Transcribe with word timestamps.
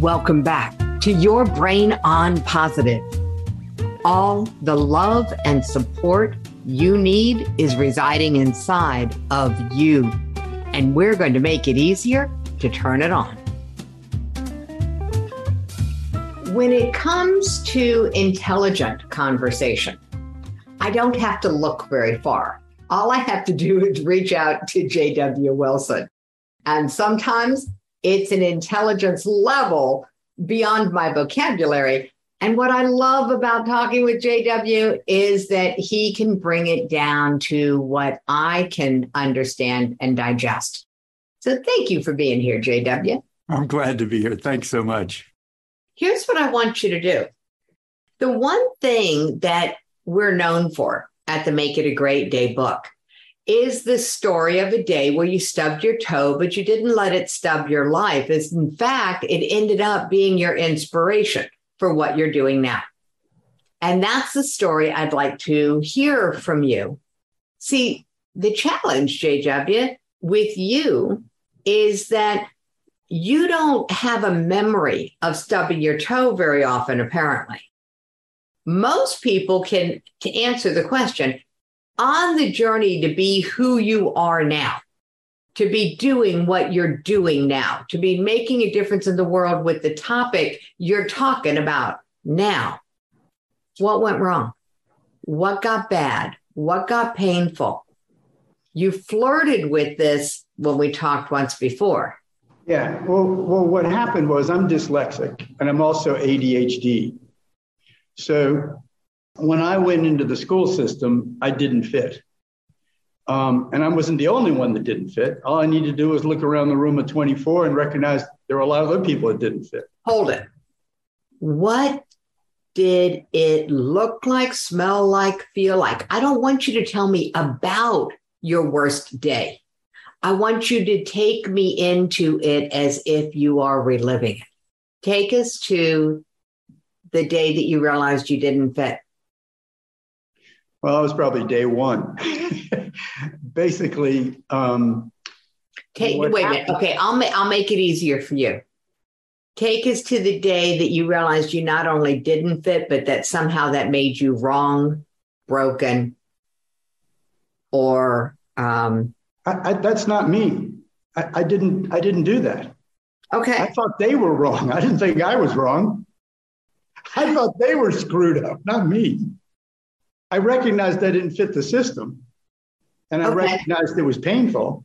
Welcome 0.00 0.42
back 0.42 0.78
to 1.02 1.12
Your 1.12 1.44
Brain 1.44 2.00
on 2.04 2.40
Positive. 2.44 3.02
All 4.02 4.46
the 4.62 4.74
love 4.74 5.30
and 5.44 5.62
support 5.62 6.36
you 6.64 6.96
need 6.96 7.52
is 7.58 7.76
residing 7.76 8.36
inside 8.36 9.14
of 9.30 9.54
you. 9.70 10.10
And 10.72 10.94
we're 10.94 11.14
going 11.14 11.34
to 11.34 11.38
make 11.38 11.68
it 11.68 11.76
easier 11.76 12.30
to 12.60 12.70
turn 12.70 13.02
it 13.02 13.10
on. 13.10 13.36
When 16.54 16.72
it 16.72 16.94
comes 16.94 17.62
to 17.64 18.10
intelligent 18.14 19.10
conversation, 19.10 19.98
I 20.80 20.90
don't 20.90 21.16
have 21.16 21.42
to 21.42 21.50
look 21.50 21.90
very 21.90 22.16
far. 22.20 22.62
All 22.88 23.12
I 23.12 23.18
have 23.18 23.44
to 23.44 23.52
do 23.52 23.84
is 23.84 24.00
reach 24.00 24.32
out 24.32 24.66
to 24.68 24.82
JW 24.82 25.54
Wilson. 25.54 26.08
And 26.64 26.90
sometimes 26.90 27.66
it's 28.02 28.32
an 28.32 28.42
intelligence 28.42 29.26
level 29.26 30.06
beyond 30.44 30.92
my 30.92 31.12
vocabulary. 31.12 32.12
And 32.40 32.56
what 32.56 32.70
I 32.70 32.84
love 32.84 33.30
about 33.30 33.66
talking 33.66 34.04
with 34.04 34.22
JW 34.22 35.00
is 35.06 35.48
that 35.48 35.78
he 35.78 36.14
can 36.14 36.38
bring 36.38 36.66
it 36.66 36.88
down 36.88 37.38
to 37.40 37.80
what 37.80 38.20
I 38.26 38.68
can 38.72 39.10
understand 39.14 39.98
and 40.00 40.16
digest. 40.16 40.86
So 41.40 41.60
thank 41.62 41.90
you 41.90 42.02
for 42.02 42.14
being 42.14 42.40
here, 42.40 42.60
JW. 42.60 43.22
I'm 43.48 43.66
glad 43.66 43.98
to 43.98 44.06
be 44.06 44.20
here. 44.20 44.36
Thanks 44.36 44.70
so 44.70 44.82
much. 44.82 45.30
Here's 45.96 46.24
what 46.26 46.38
I 46.38 46.50
want 46.50 46.82
you 46.82 46.90
to 46.90 47.00
do. 47.00 47.26
The 48.20 48.30
one 48.30 48.74
thing 48.80 49.40
that 49.40 49.76
we're 50.06 50.34
known 50.34 50.70
for 50.70 51.10
at 51.26 51.44
the 51.44 51.52
Make 51.52 51.76
It 51.76 51.86
a 51.86 51.94
Great 51.94 52.30
Day 52.30 52.54
book 52.54 52.86
is 53.50 53.82
the 53.82 53.98
story 53.98 54.60
of 54.60 54.72
a 54.72 54.82
day 54.82 55.10
where 55.10 55.26
you 55.26 55.40
stubbed 55.40 55.82
your 55.82 55.96
toe, 55.96 56.38
but 56.38 56.56
you 56.56 56.64
didn't 56.64 56.94
let 56.94 57.12
it 57.12 57.28
stub 57.28 57.68
your 57.68 57.90
life. 57.90 58.30
Is 58.30 58.52
in 58.52 58.70
fact, 58.70 59.24
it 59.24 59.44
ended 59.52 59.80
up 59.80 60.08
being 60.08 60.38
your 60.38 60.56
inspiration 60.56 61.48
for 61.78 61.92
what 61.92 62.16
you're 62.16 62.30
doing 62.30 62.62
now. 62.62 62.82
And 63.80 64.02
that's 64.02 64.34
the 64.34 64.44
story 64.44 64.92
I'd 64.92 65.12
like 65.12 65.38
to 65.40 65.80
hear 65.82 66.32
from 66.32 66.62
you. 66.62 67.00
See, 67.58 68.06
the 68.36 68.52
challenge, 68.52 69.20
JW, 69.20 69.96
with 70.20 70.56
you 70.56 71.24
is 71.64 72.08
that 72.08 72.46
you 73.08 73.48
don't 73.48 73.90
have 73.90 74.22
a 74.22 74.32
memory 74.32 75.16
of 75.22 75.36
stubbing 75.36 75.80
your 75.80 75.98
toe 75.98 76.36
very 76.36 76.62
often, 76.62 77.00
apparently. 77.00 77.60
Most 78.64 79.22
people 79.22 79.64
can 79.64 80.02
to 80.20 80.42
answer 80.42 80.72
the 80.72 80.84
question 80.84 81.40
on 82.00 82.36
the 82.36 82.50
journey 82.50 83.02
to 83.02 83.14
be 83.14 83.42
who 83.42 83.76
you 83.76 84.14
are 84.14 84.42
now, 84.42 84.78
to 85.56 85.68
be 85.68 85.96
doing 85.96 86.46
what 86.46 86.72
you're 86.72 86.96
doing 86.96 87.46
now, 87.46 87.84
to 87.90 87.98
be 87.98 88.18
making 88.18 88.62
a 88.62 88.70
difference 88.70 89.06
in 89.06 89.16
the 89.16 89.24
world 89.24 89.64
with 89.64 89.82
the 89.82 89.94
topic 89.94 90.62
you're 90.78 91.06
talking 91.06 91.58
about 91.58 92.00
now. 92.24 92.80
What 93.78 94.00
went 94.00 94.18
wrong? 94.18 94.52
What 95.22 95.60
got 95.60 95.90
bad? 95.90 96.36
What 96.54 96.88
got 96.88 97.16
painful? 97.16 97.84
You 98.72 98.92
flirted 98.92 99.70
with 99.70 99.98
this 99.98 100.44
when 100.56 100.78
we 100.78 100.92
talked 100.92 101.30
once 101.30 101.56
before. 101.56 102.18
Yeah. 102.66 103.02
Well, 103.04 103.24
well, 103.24 103.66
what 103.66 103.84
happened 103.84 104.28
was 104.28 104.48
I'm 104.48 104.68
dyslexic 104.68 105.46
and 105.60 105.68
I'm 105.68 105.82
also 105.82 106.16
ADHD. 106.16 107.18
So 108.16 108.82
when 109.40 109.60
I 109.60 109.78
went 109.78 110.06
into 110.06 110.24
the 110.24 110.36
school 110.36 110.66
system, 110.66 111.38
I 111.40 111.50
didn't 111.50 111.84
fit. 111.84 112.22
Um, 113.26 113.70
and 113.72 113.84
I 113.84 113.88
wasn't 113.88 114.18
the 114.18 114.28
only 114.28 114.50
one 114.50 114.72
that 114.74 114.84
didn't 114.84 115.10
fit. 115.10 115.40
All 115.44 115.60
I 115.60 115.66
needed 115.66 115.86
to 115.86 115.96
do 115.96 116.08
was 116.08 116.24
look 116.24 116.42
around 116.42 116.68
the 116.68 116.76
room 116.76 116.98
at 116.98 117.06
24 117.06 117.66
and 117.66 117.76
recognize 117.76 118.24
there 118.48 118.56
were 118.56 118.62
a 118.62 118.66
lot 118.66 118.82
of 118.82 118.90
other 118.90 119.04
people 119.04 119.28
that 119.28 119.38
didn't 119.38 119.64
fit. 119.64 119.84
Hold 120.04 120.30
it. 120.30 120.46
What 121.38 122.04
did 122.74 123.26
it 123.32 123.70
look 123.70 124.26
like, 124.26 124.54
smell 124.54 125.06
like, 125.06 125.46
feel 125.54 125.78
like? 125.78 126.12
I 126.12 126.20
don't 126.20 126.40
want 126.40 126.66
you 126.66 126.74
to 126.80 126.90
tell 126.90 127.08
me 127.08 127.30
about 127.34 128.12
your 128.40 128.68
worst 128.68 129.20
day. 129.20 129.60
I 130.22 130.32
want 130.32 130.70
you 130.70 130.84
to 130.84 131.04
take 131.04 131.48
me 131.48 131.68
into 131.70 132.40
it 132.42 132.72
as 132.72 133.02
if 133.06 133.34
you 133.34 133.60
are 133.60 133.80
reliving 133.80 134.36
it. 134.36 134.46
Take 135.02 135.32
us 135.32 135.60
to 135.60 136.24
the 137.12 137.26
day 137.26 137.54
that 137.54 137.64
you 137.64 137.80
realized 137.80 138.28
you 138.28 138.40
didn't 138.40 138.74
fit. 138.74 138.98
Well, 140.82 140.96
that 140.96 141.02
was 141.02 141.12
probably 141.12 141.44
day 141.44 141.66
one. 141.66 142.16
Basically, 143.52 144.42
um, 144.48 145.12
Take, 145.94 146.18
wait 146.18 146.42
happened? 146.42 146.46
a 146.46 146.50
minute. 146.50 146.76
Okay, 146.76 146.96
I'll 146.96 147.16
ma- 147.16 147.30
I'll 147.34 147.48
make 147.48 147.70
it 147.70 147.78
easier 147.78 148.20
for 148.20 148.34
you. 148.34 148.62
Take 149.56 149.86
us 149.86 150.02
to 150.04 150.20
the 150.20 150.38
day 150.40 150.78
that 150.78 150.90
you 150.90 151.06
realized 151.06 151.52
you 151.52 151.62
not 151.62 151.86
only 151.86 152.18
didn't 152.18 152.62
fit, 152.62 152.88
but 152.88 153.06
that 153.06 153.26
somehow 153.26 153.72
that 153.72 153.90
made 153.90 154.18
you 154.18 154.32
wrong, 154.34 155.04
broken, 155.48 156.16
or 157.70 158.36
um, 158.56 159.14
I, 159.44 159.70
I, 159.70 159.72
that's 159.74 160.06
not 160.06 160.30
me. 160.30 160.70
I, 161.16 161.40
I 161.40 161.42
didn't. 161.42 161.92
I 161.92 162.00
didn't 162.00 162.24
do 162.24 162.40
that. 162.40 162.74
Okay. 163.32 163.56
I 163.56 163.66
thought 163.66 163.98
they 163.98 164.14
were 164.14 164.34
wrong. 164.34 164.72
I 164.72 164.80
didn't 164.80 164.98
think 164.98 165.20
I 165.20 165.36
was 165.36 165.54
wrong. 165.54 166.06
I 167.16 167.34
thought 167.34 167.58
they 167.58 167.74
were 167.74 167.92
screwed 167.92 168.44
up, 168.44 168.60
not 168.64 168.86
me. 168.86 169.30
I 170.30 170.38
recognized 170.38 171.02
I 171.02 171.10
didn't 171.10 171.32
fit 171.32 171.52
the 171.52 171.62
system, 171.62 172.22
and 173.10 173.22
I 173.22 173.26
okay. 173.26 173.34
recognized 173.34 173.98
it 173.98 174.02
was 174.02 174.18
painful, 174.18 174.84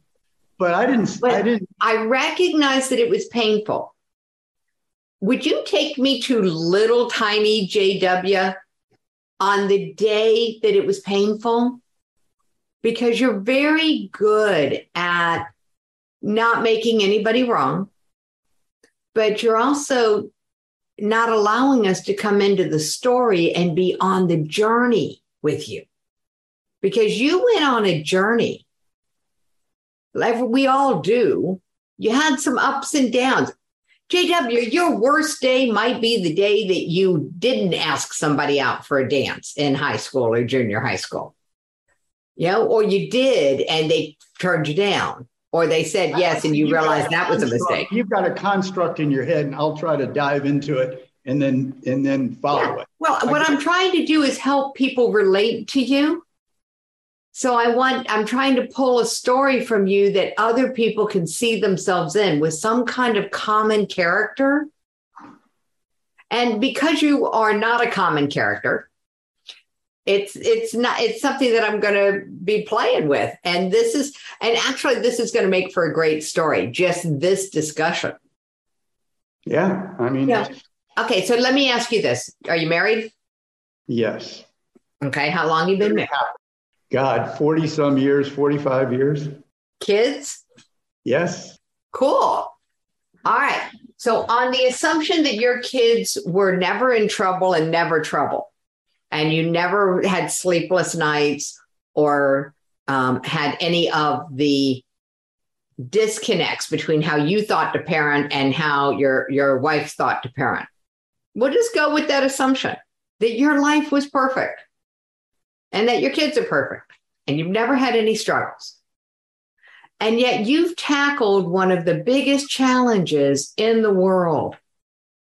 but 0.57 0.73
I 0.73 0.85
didn't. 0.85 1.19
But 1.21 1.31
I 1.31 1.41
didn't. 1.41 1.69
I 1.79 1.97
recognized 1.97 2.89
that 2.89 2.99
it 2.99 3.09
was 3.09 3.27
painful. 3.27 3.93
Would 5.21 5.45
you 5.45 5.63
take 5.65 5.97
me 5.97 6.21
to 6.23 6.41
little 6.41 7.09
tiny 7.09 7.67
JW 7.67 8.55
on 9.39 9.67
the 9.67 9.93
day 9.93 10.59
that 10.61 10.75
it 10.75 10.85
was 10.85 10.99
painful? 10.99 11.79
Because 12.81 13.19
you're 13.19 13.39
very 13.39 14.09
good 14.11 14.85
at 14.93 15.47
not 16.21 16.63
making 16.63 17.01
anybody 17.01 17.43
wrong, 17.43 17.89
but 19.13 19.41
you're 19.41 19.57
also 19.57 20.29
not 20.99 21.29
allowing 21.29 21.87
us 21.87 22.01
to 22.03 22.13
come 22.13 22.41
into 22.41 22.69
the 22.69 22.79
story 22.79 23.53
and 23.53 23.75
be 23.75 23.95
on 23.99 24.27
the 24.27 24.37
journey 24.37 25.21
with 25.45 25.69
you 25.69 25.83
because 26.81 27.21
you 27.21 27.45
went 27.45 27.63
on 27.63 27.85
a 27.85 28.01
journey 28.01 28.65
like 30.15 30.41
we 30.41 30.65
all 30.65 31.01
do. 31.01 31.61
You 31.97 32.11
had 32.11 32.39
some 32.39 32.57
ups 32.57 32.95
and 32.95 33.13
downs. 33.13 33.51
JW, 34.09 34.71
your 34.73 34.97
worst 34.99 35.41
day 35.41 35.69
might 35.71 36.01
be 36.01 36.23
the 36.23 36.33
day 36.33 36.67
that 36.67 36.89
you 36.89 37.31
didn't 37.37 37.75
ask 37.75 38.13
somebody 38.13 38.59
out 38.59 38.85
for 38.85 38.97
a 38.97 39.07
dance 39.07 39.53
in 39.55 39.75
high 39.75 39.97
school 39.97 40.33
or 40.33 40.43
junior 40.43 40.79
high 40.79 40.95
school. 40.95 41.35
You 42.35 42.47
know, 42.47 42.65
or 42.65 42.83
you 42.83 43.09
did 43.09 43.61
and 43.61 43.89
they 43.89 44.17
turned 44.39 44.67
you 44.67 44.75
down, 44.75 45.27
or 45.51 45.67
they 45.67 45.83
said 45.83 46.17
yes 46.17 46.43
and 46.43 46.55
you 46.55 46.71
realized 46.71 47.11
that 47.11 47.29
was 47.29 47.43
a 47.43 47.47
mistake. 47.47 47.87
You've 47.91 48.09
got 48.09 48.25
a 48.25 48.33
construct 48.33 48.99
in 48.99 49.11
your 49.11 49.23
head, 49.23 49.45
and 49.45 49.55
I'll 49.55 49.77
try 49.77 49.95
to 49.95 50.07
dive 50.07 50.45
into 50.45 50.79
it 50.79 51.07
and 51.25 51.41
then 51.41 51.81
and 51.85 52.05
then 52.05 52.35
follow 52.35 52.61
yeah. 52.61 52.81
it. 52.81 52.87
Well, 52.99 53.19
what 53.29 53.47
I'm 53.49 53.59
trying 53.59 53.91
to 53.93 54.05
do 54.05 54.23
is 54.23 54.37
help 54.37 54.75
people 54.75 55.11
relate 55.11 55.67
to 55.69 55.81
you. 55.81 56.23
So 57.31 57.55
I 57.55 57.75
want 57.75 58.09
I'm 58.09 58.25
trying 58.25 58.55
to 58.55 58.67
pull 58.67 58.99
a 58.99 59.05
story 59.05 59.65
from 59.65 59.87
you 59.87 60.13
that 60.13 60.33
other 60.37 60.71
people 60.71 61.07
can 61.07 61.27
see 61.27 61.59
themselves 61.59 62.15
in 62.15 62.39
with 62.39 62.53
some 62.53 62.85
kind 62.85 63.17
of 63.17 63.31
common 63.31 63.87
character. 63.87 64.67
And 66.31 66.61
because 66.61 67.01
you 67.01 67.27
are 67.27 67.57
not 67.57 67.85
a 67.85 67.91
common 67.91 68.29
character, 68.29 68.89
it's 70.05 70.35
it's 70.35 70.73
not 70.73 70.99
it's 70.99 71.21
something 71.21 71.51
that 71.53 71.63
I'm 71.63 71.79
going 71.79 71.95
to 71.95 72.25
be 72.25 72.61
playing 72.61 73.07
with. 73.07 73.35
And 73.43 73.71
this 73.71 73.95
is 73.95 74.15
and 74.39 74.55
actually 74.57 74.95
this 74.95 75.19
is 75.19 75.31
going 75.31 75.45
to 75.45 75.51
make 75.51 75.73
for 75.73 75.85
a 75.85 75.93
great 75.93 76.23
story. 76.23 76.67
Just 76.67 77.19
this 77.19 77.49
discussion. 77.49 78.13
Yeah, 79.45 79.93
I 79.99 80.09
mean, 80.09 80.27
yeah. 80.27 80.47
Okay, 80.97 81.25
so 81.25 81.35
let 81.35 81.53
me 81.53 81.69
ask 81.69 81.91
you 81.91 82.01
this: 82.01 82.33
Are 82.47 82.55
you 82.55 82.67
married? 82.67 83.11
Yes. 83.87 84.43
Okay, 85.03 85.29
how 85.29 85.47
long 85.47 85.69
you 85.69 85.77
been 85.77 85.95
married? 85.95 86.09
God, 86.91 87.37
forty 87.37 87.67
some 87.67 87.97
years, 87.97 88.29
forty 88.29 88.57
five 88.57 88.93
years. 88.93 89.27
Kids? 89.81 90.43
Yes. 91.03 91.57
Cool. 91.91 92.51
All 93.25 93.37
right. 93.37 93.69
So, 93.97 94.21
on 94.23 94.51
the 94.51 94.65
assumption 94.65 95.23
that 95.23 95.35
your 95.35 95.61
kids 95.61 96.17
were 96.25 96.55
never 96.55 96.93
in 96.93 97.07
trouble 97.07 97.53
and 97.53 97.71
never 97.71 98.01
trouble, 98.01 98.51
and 99.11 99.33
you 99.33 99.49
never 99.49 100.05
had 100.07 100.27
sleepless 100.27 100.95
nights 100.95 101.59
or 101.93 102.53
um, 102.87 103.23
had 103.23 103.57
any 103.59 103.91
of 103.91 104.35
the 104.35 104.83
disconnects 105.89 106.69
between 106.69 107.01
how 107.01 107.17
you 107.17 107.41
thought 107.41 107.73
to 107.73 107.79
parent 107.79 108.31
and 108.31 108.53
how 108.53 108.91
your 108.91 109.29
your 109.29 109.57
wife 109.59 109.91
thought 109.93 110.23
to 110.23 110.29
parent 110.29 110.67
We'll 111.35 111.53
just 111.53 111.75
go 111.75 111.93
with 111.93 112.07
that 112.07 112.23
assumption 112.23 112.75
that 113.19 113.37
your 113.37 113.61
life 113.61 113.91
was 113.91 114.07
perfect 114.07 114.61
and 115.71 115.87
that 115.87 116.01
your 116.01 116.11
kids 116.11 116.37
are 116.37 116.43
perfect 116.43 116.91
and 117.27 117.37
you've 117.37 117.47
never 117.47 117.75
had 117.75 117.95
any 117.95 118.15
struggles. 118.15 118.77
And 119.99 120.19
yet 120.19 120.45
you've 120.45 120.75
tackled 120.75 121.47
one 121.47 121.71
of 121.71 121.85
the 121.85 121.95
biggest 121.95 122.49
challenges 122.49 123.53
in 123.57 123.81
the 123.81 123.93
world 123.93 124.55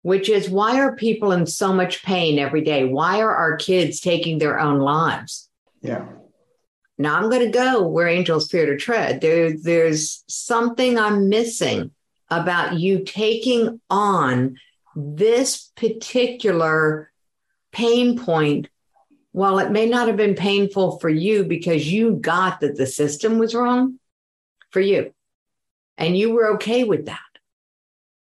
which 0.03 0.29
is 0.29 0.49
why 0.49 0.79
are 0.79 0.95
people 0.95 1.31
in 1.31 1.45
so 1.45 1.73
much 1.73 2.03
pain 2.03 2.39
every 2.39 2.61
day? 2.61 2.85
Why 2.85 3.21
are 3.21 3.35
our 3.35 3.57
kids 3.57 3.99
taking 3.99 4.37
their 4.37 4.59
own 4.59 4.79
lives? 4.79 5.49
Yeah. 5.81 6.05
Now 6.97 7.15
I'm 7.15 7.29
going 7.29 7.45
to 7.45 7.51
go 7.51 7.87
where 7.87 8.07
angels 8.07 8.49
fear 8.49 8.65
to 8.67 8.77
tread. 8.77 9.21
There, 9.21 9.55
there's 9.57 10.23
something 10.27 10.97
I'm 10.97 11.29
missing 11.29 11.91
about 12.29 12.79
you 12.79 13.03
taking 13.03 13.79
on 13.89 14.57
this 14.95 15.71
particular 15.75 17.11
pain 17.71 18.17
point. 18.17 18.67
While 19.33 19.59
it 19.59 19.71
may 19.71 19.85
not 19.87 20.07
have 20.07 20.17
been 20.17 20.35
painful 20.35 20.99
for 20.99 21.07
you 21.07 21.45
because 21.45 21.89
you 21.89 22.15
got 22.17 22.59
that 22.59 22.75
the 22.75 22.85
system 22.85 23.37
was 23.39 23.55
wrong 23.55 23.97
for 24.71 24.81
you, 24.81 25.13
and 25.97 26.17
you 26.17 26.33
were 26.33 26.55
okay 26.55 26.83
with 26.83 27.05
that. 27.05 27.19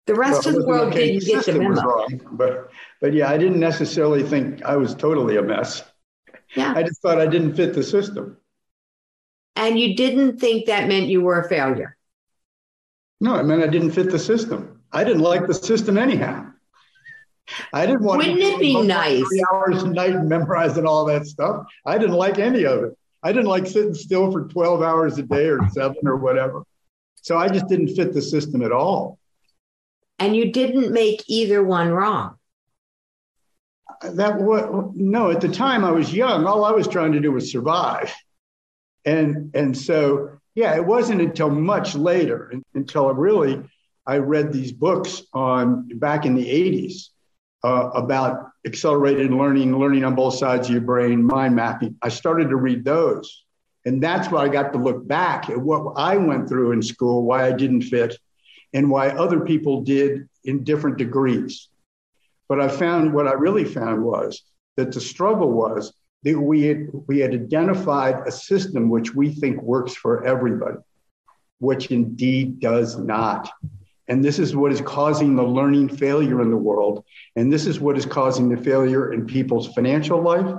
The 0.07 0.15
rest 0.15 0.45
Well, 0.45 0.55
of 0.55 0.61
the 0.61 0.67
world 0.67 0.87
okay, 0.93 1.19
didn't 1.19 1.25
the 1.25 1.31
get 1.33 1.45
the 1.45 1.59
memo. 1.59 1.81
wrong, 1.81 2.21
But, 2.31 2.71
but 2.99 3.13
yeah, 3.13 3.29
I 3.29 3.37
didn't 3.37 3.59
necessarily 3.59 4.23
think 4.23 4.63
I 4.63 4.75
was 4.77 4.95
totally 4.95 5.37
a 5.37 5.43
mess. 5.43 5.83
Yeah. 6.55 6.73
I 6.75 6.81
just 6.81 7.01
thought 7.01 7.19
I 7.19 7.27
didn't 7.27 7.55
fit 7.55 7.73
the 7.75 7.83
system. 7.83 8.37
And 9.55 9.77
you 9.77 9.95
didn't 9.95 10.39
think 10.39 10.65
that 10.65 10.87
meant 10.87 11.07
you 11.07 11.21
were 11.21 11.39
a 11.39 11.47
failure. 11.47 11.95
No, 13.19 13.35
I 13.35 13.43
meant 13.43 13.61
I 13.63 13.67
didn't 13.67 13.91
fit 13.91 14.09
the 14.09 14.17
system. 14.19 14.76
I 14.91 15.03
didn't 15.03 15.21
like 15.21 15.47
the 15.47 15.53
system 15.53 15.97
anyhow. 15.97 16.51
I 17.73 17.85
didn't 17.85 18.03
want 18.03 18.19
Wouldn't 18.19 18.39
to 18.39 18.45
it 18.45 18.59
be 18.59 18.81
nice? 18.81 19.25
three 19.27 19.43
hours 19.53 19.83
a 19.83 19.89
night 19.89 20.21
memorizing 20.23 20.85
all 20.85 21.05
that 21.05 21.25
stuff. 21.25 21.65
I 21.85 21.97
didn't 21.97 22.15
like 22.15 22.39
any 22.39 22.65
of 22.65 22.83
it. 22.83 22.97
I 23.23 23.31
didn't 23.31 23.47
like 23.47 23.67
sitting 23.67 23.93
still 23.93 24.31
for 24.31 24.43
12 24.47 24.81
hours 24.81 25.17
a 25.17 25.23
day 25.23 25.47
or 25.47 25.67
seven 25.69 25.97
or 26.05 26.17
whatever. 26.17 26.63
So 27.15 27.37
I 27.37 27.47
just 27.49 27.67
didn't 27.67 27.95
fit 27.95 28.13
the 28.13 28.21
system 28.21 28.61
at 28.61 28.71
all. 28.71 29.17
And 30.19 30.35
you 30.35 30.51
didn't 30.51 30.91
make 30.91 31.23
either 31.27 31.63
one 31.63 31.89
wrong. 31.89 32.35
that 34.03 34.39
what 34.39 34.95
no 34.95 35.31
at 35.31 35.41
the 35.41 35.47
time 35.49 35.83
i 35.83 35.89
was 35.91 36.13
young 36.13 36.45
all 36.45 36.63
i 36.63 36.71
was 36.71 36.87
trying 36.87 37.11
to 37.13 37.19
do 37.19 37.31
was 37.31 37.51
survive 37.51 38.13
and 39.05 39.49
and 39.55 39.75
so 39.75 40.29
yeah 40.53 40.75
it 40.75 40.85
wasn't 40.85 41.19
until 41.19 41.49
much 41.49 41.95
later 41.95 42.53
until 42.75 43.07
I 43.07 43.11
really 43.11 43.63
i 44.07 44.17
read 44.17 44.51
these 44.51 44.71
books 44.71 45.23
on 45.33 45.87
back 45.99 46.25
in 46.25 46.35
the 46.35 46.45
80s 46.45 47.09
uh, 47.63 47.89
about 47.93 48.51
accelerated 48.65 49.31
learning 49.31 49.77
learning 49.77 50.03
on 50.03 50.15
both 50.15 50.35
sides 50.35 50.67
of 50.67 50.73
your 50.73 50.81
brain 50.81 51.23
mind 51.23 51.55
mapping. 51.55 51.95
I 52.01 52.09
started 52.09 52.49
to 52.49 52.55
read 52.55 52.83
those. 52.83 53.43
And 53.85 54.03
that's 54.03 54.29
why 54.29 54.43
i 54.43 54.49
got 54.49 54.73
to 54.73 54.79
look 54.79 55.07
back 55.07 55.49
at 55.49 55.59
what 55.59 55.93
i 55.95 56.17
went 56.17 56.49
through 56.49 56.73
in 56.73 56.81
school 56.81 57.23
why 57.23 57.47
i 57.47 57.51
didn't 57.51 57.83
fit 57.83 58.17
and 58.73 58.89
why 58.89 59.09
other 59.09 59.39
people 59.39 59.81
did 59.81 60.27
in 60.43 60.63
different 60.63 60.97
degrees. 60.97 61.69
But 62.49 62.61
I 62.61 62.69
found 62.69 63.13
what 63.13 63.27
I 63.27 63.33
really 63.33 63.65
found 63.65 64.03
was 64.03 64.41
that 64.75 64.91
the 64.91 65.01
struggle 65.01 65.51
was 65.51 65.93
that 66.23 66.39
we 66.39 66.63
had, 66.63 66.87
we 67.07 67.19
had 67.19 67.33
identified 67.33 68.27
a 68.27 68.31
system 68.31 68.89
which 68.89 69.13
we 69.13 69.33
think 69.33 69.61
works 69.61 69.93
for 69.93 70.25
everybody, 70.25 70.77
which 71.59 71.87
indeed 71.87 72.59
does 72.59 72.97
not. 72.97 73.49
And 74.07 74.23
this 74.23 74.39
is 74.39 74.55
what 74.55 74.71
is 74.71 74.81
causing 74.81 75.35
the 75.35 75.43
learning 75.43 75.89
failure 75.89 76.41
in 76.41 76.49
the 76.49 76.57
world. 76.57 77.03
And 77.35 77.51
this 77.51 77.65
is 77.65 77.79
what 77.79 77.97
is 77.97 78.05
causing 78.05 78.47
the 78.49 78.57
failure 78.57 79.11
in 79.11 79.25
people's 79.25 79.73
financial 79.73 80.21
life, 80.21 80.55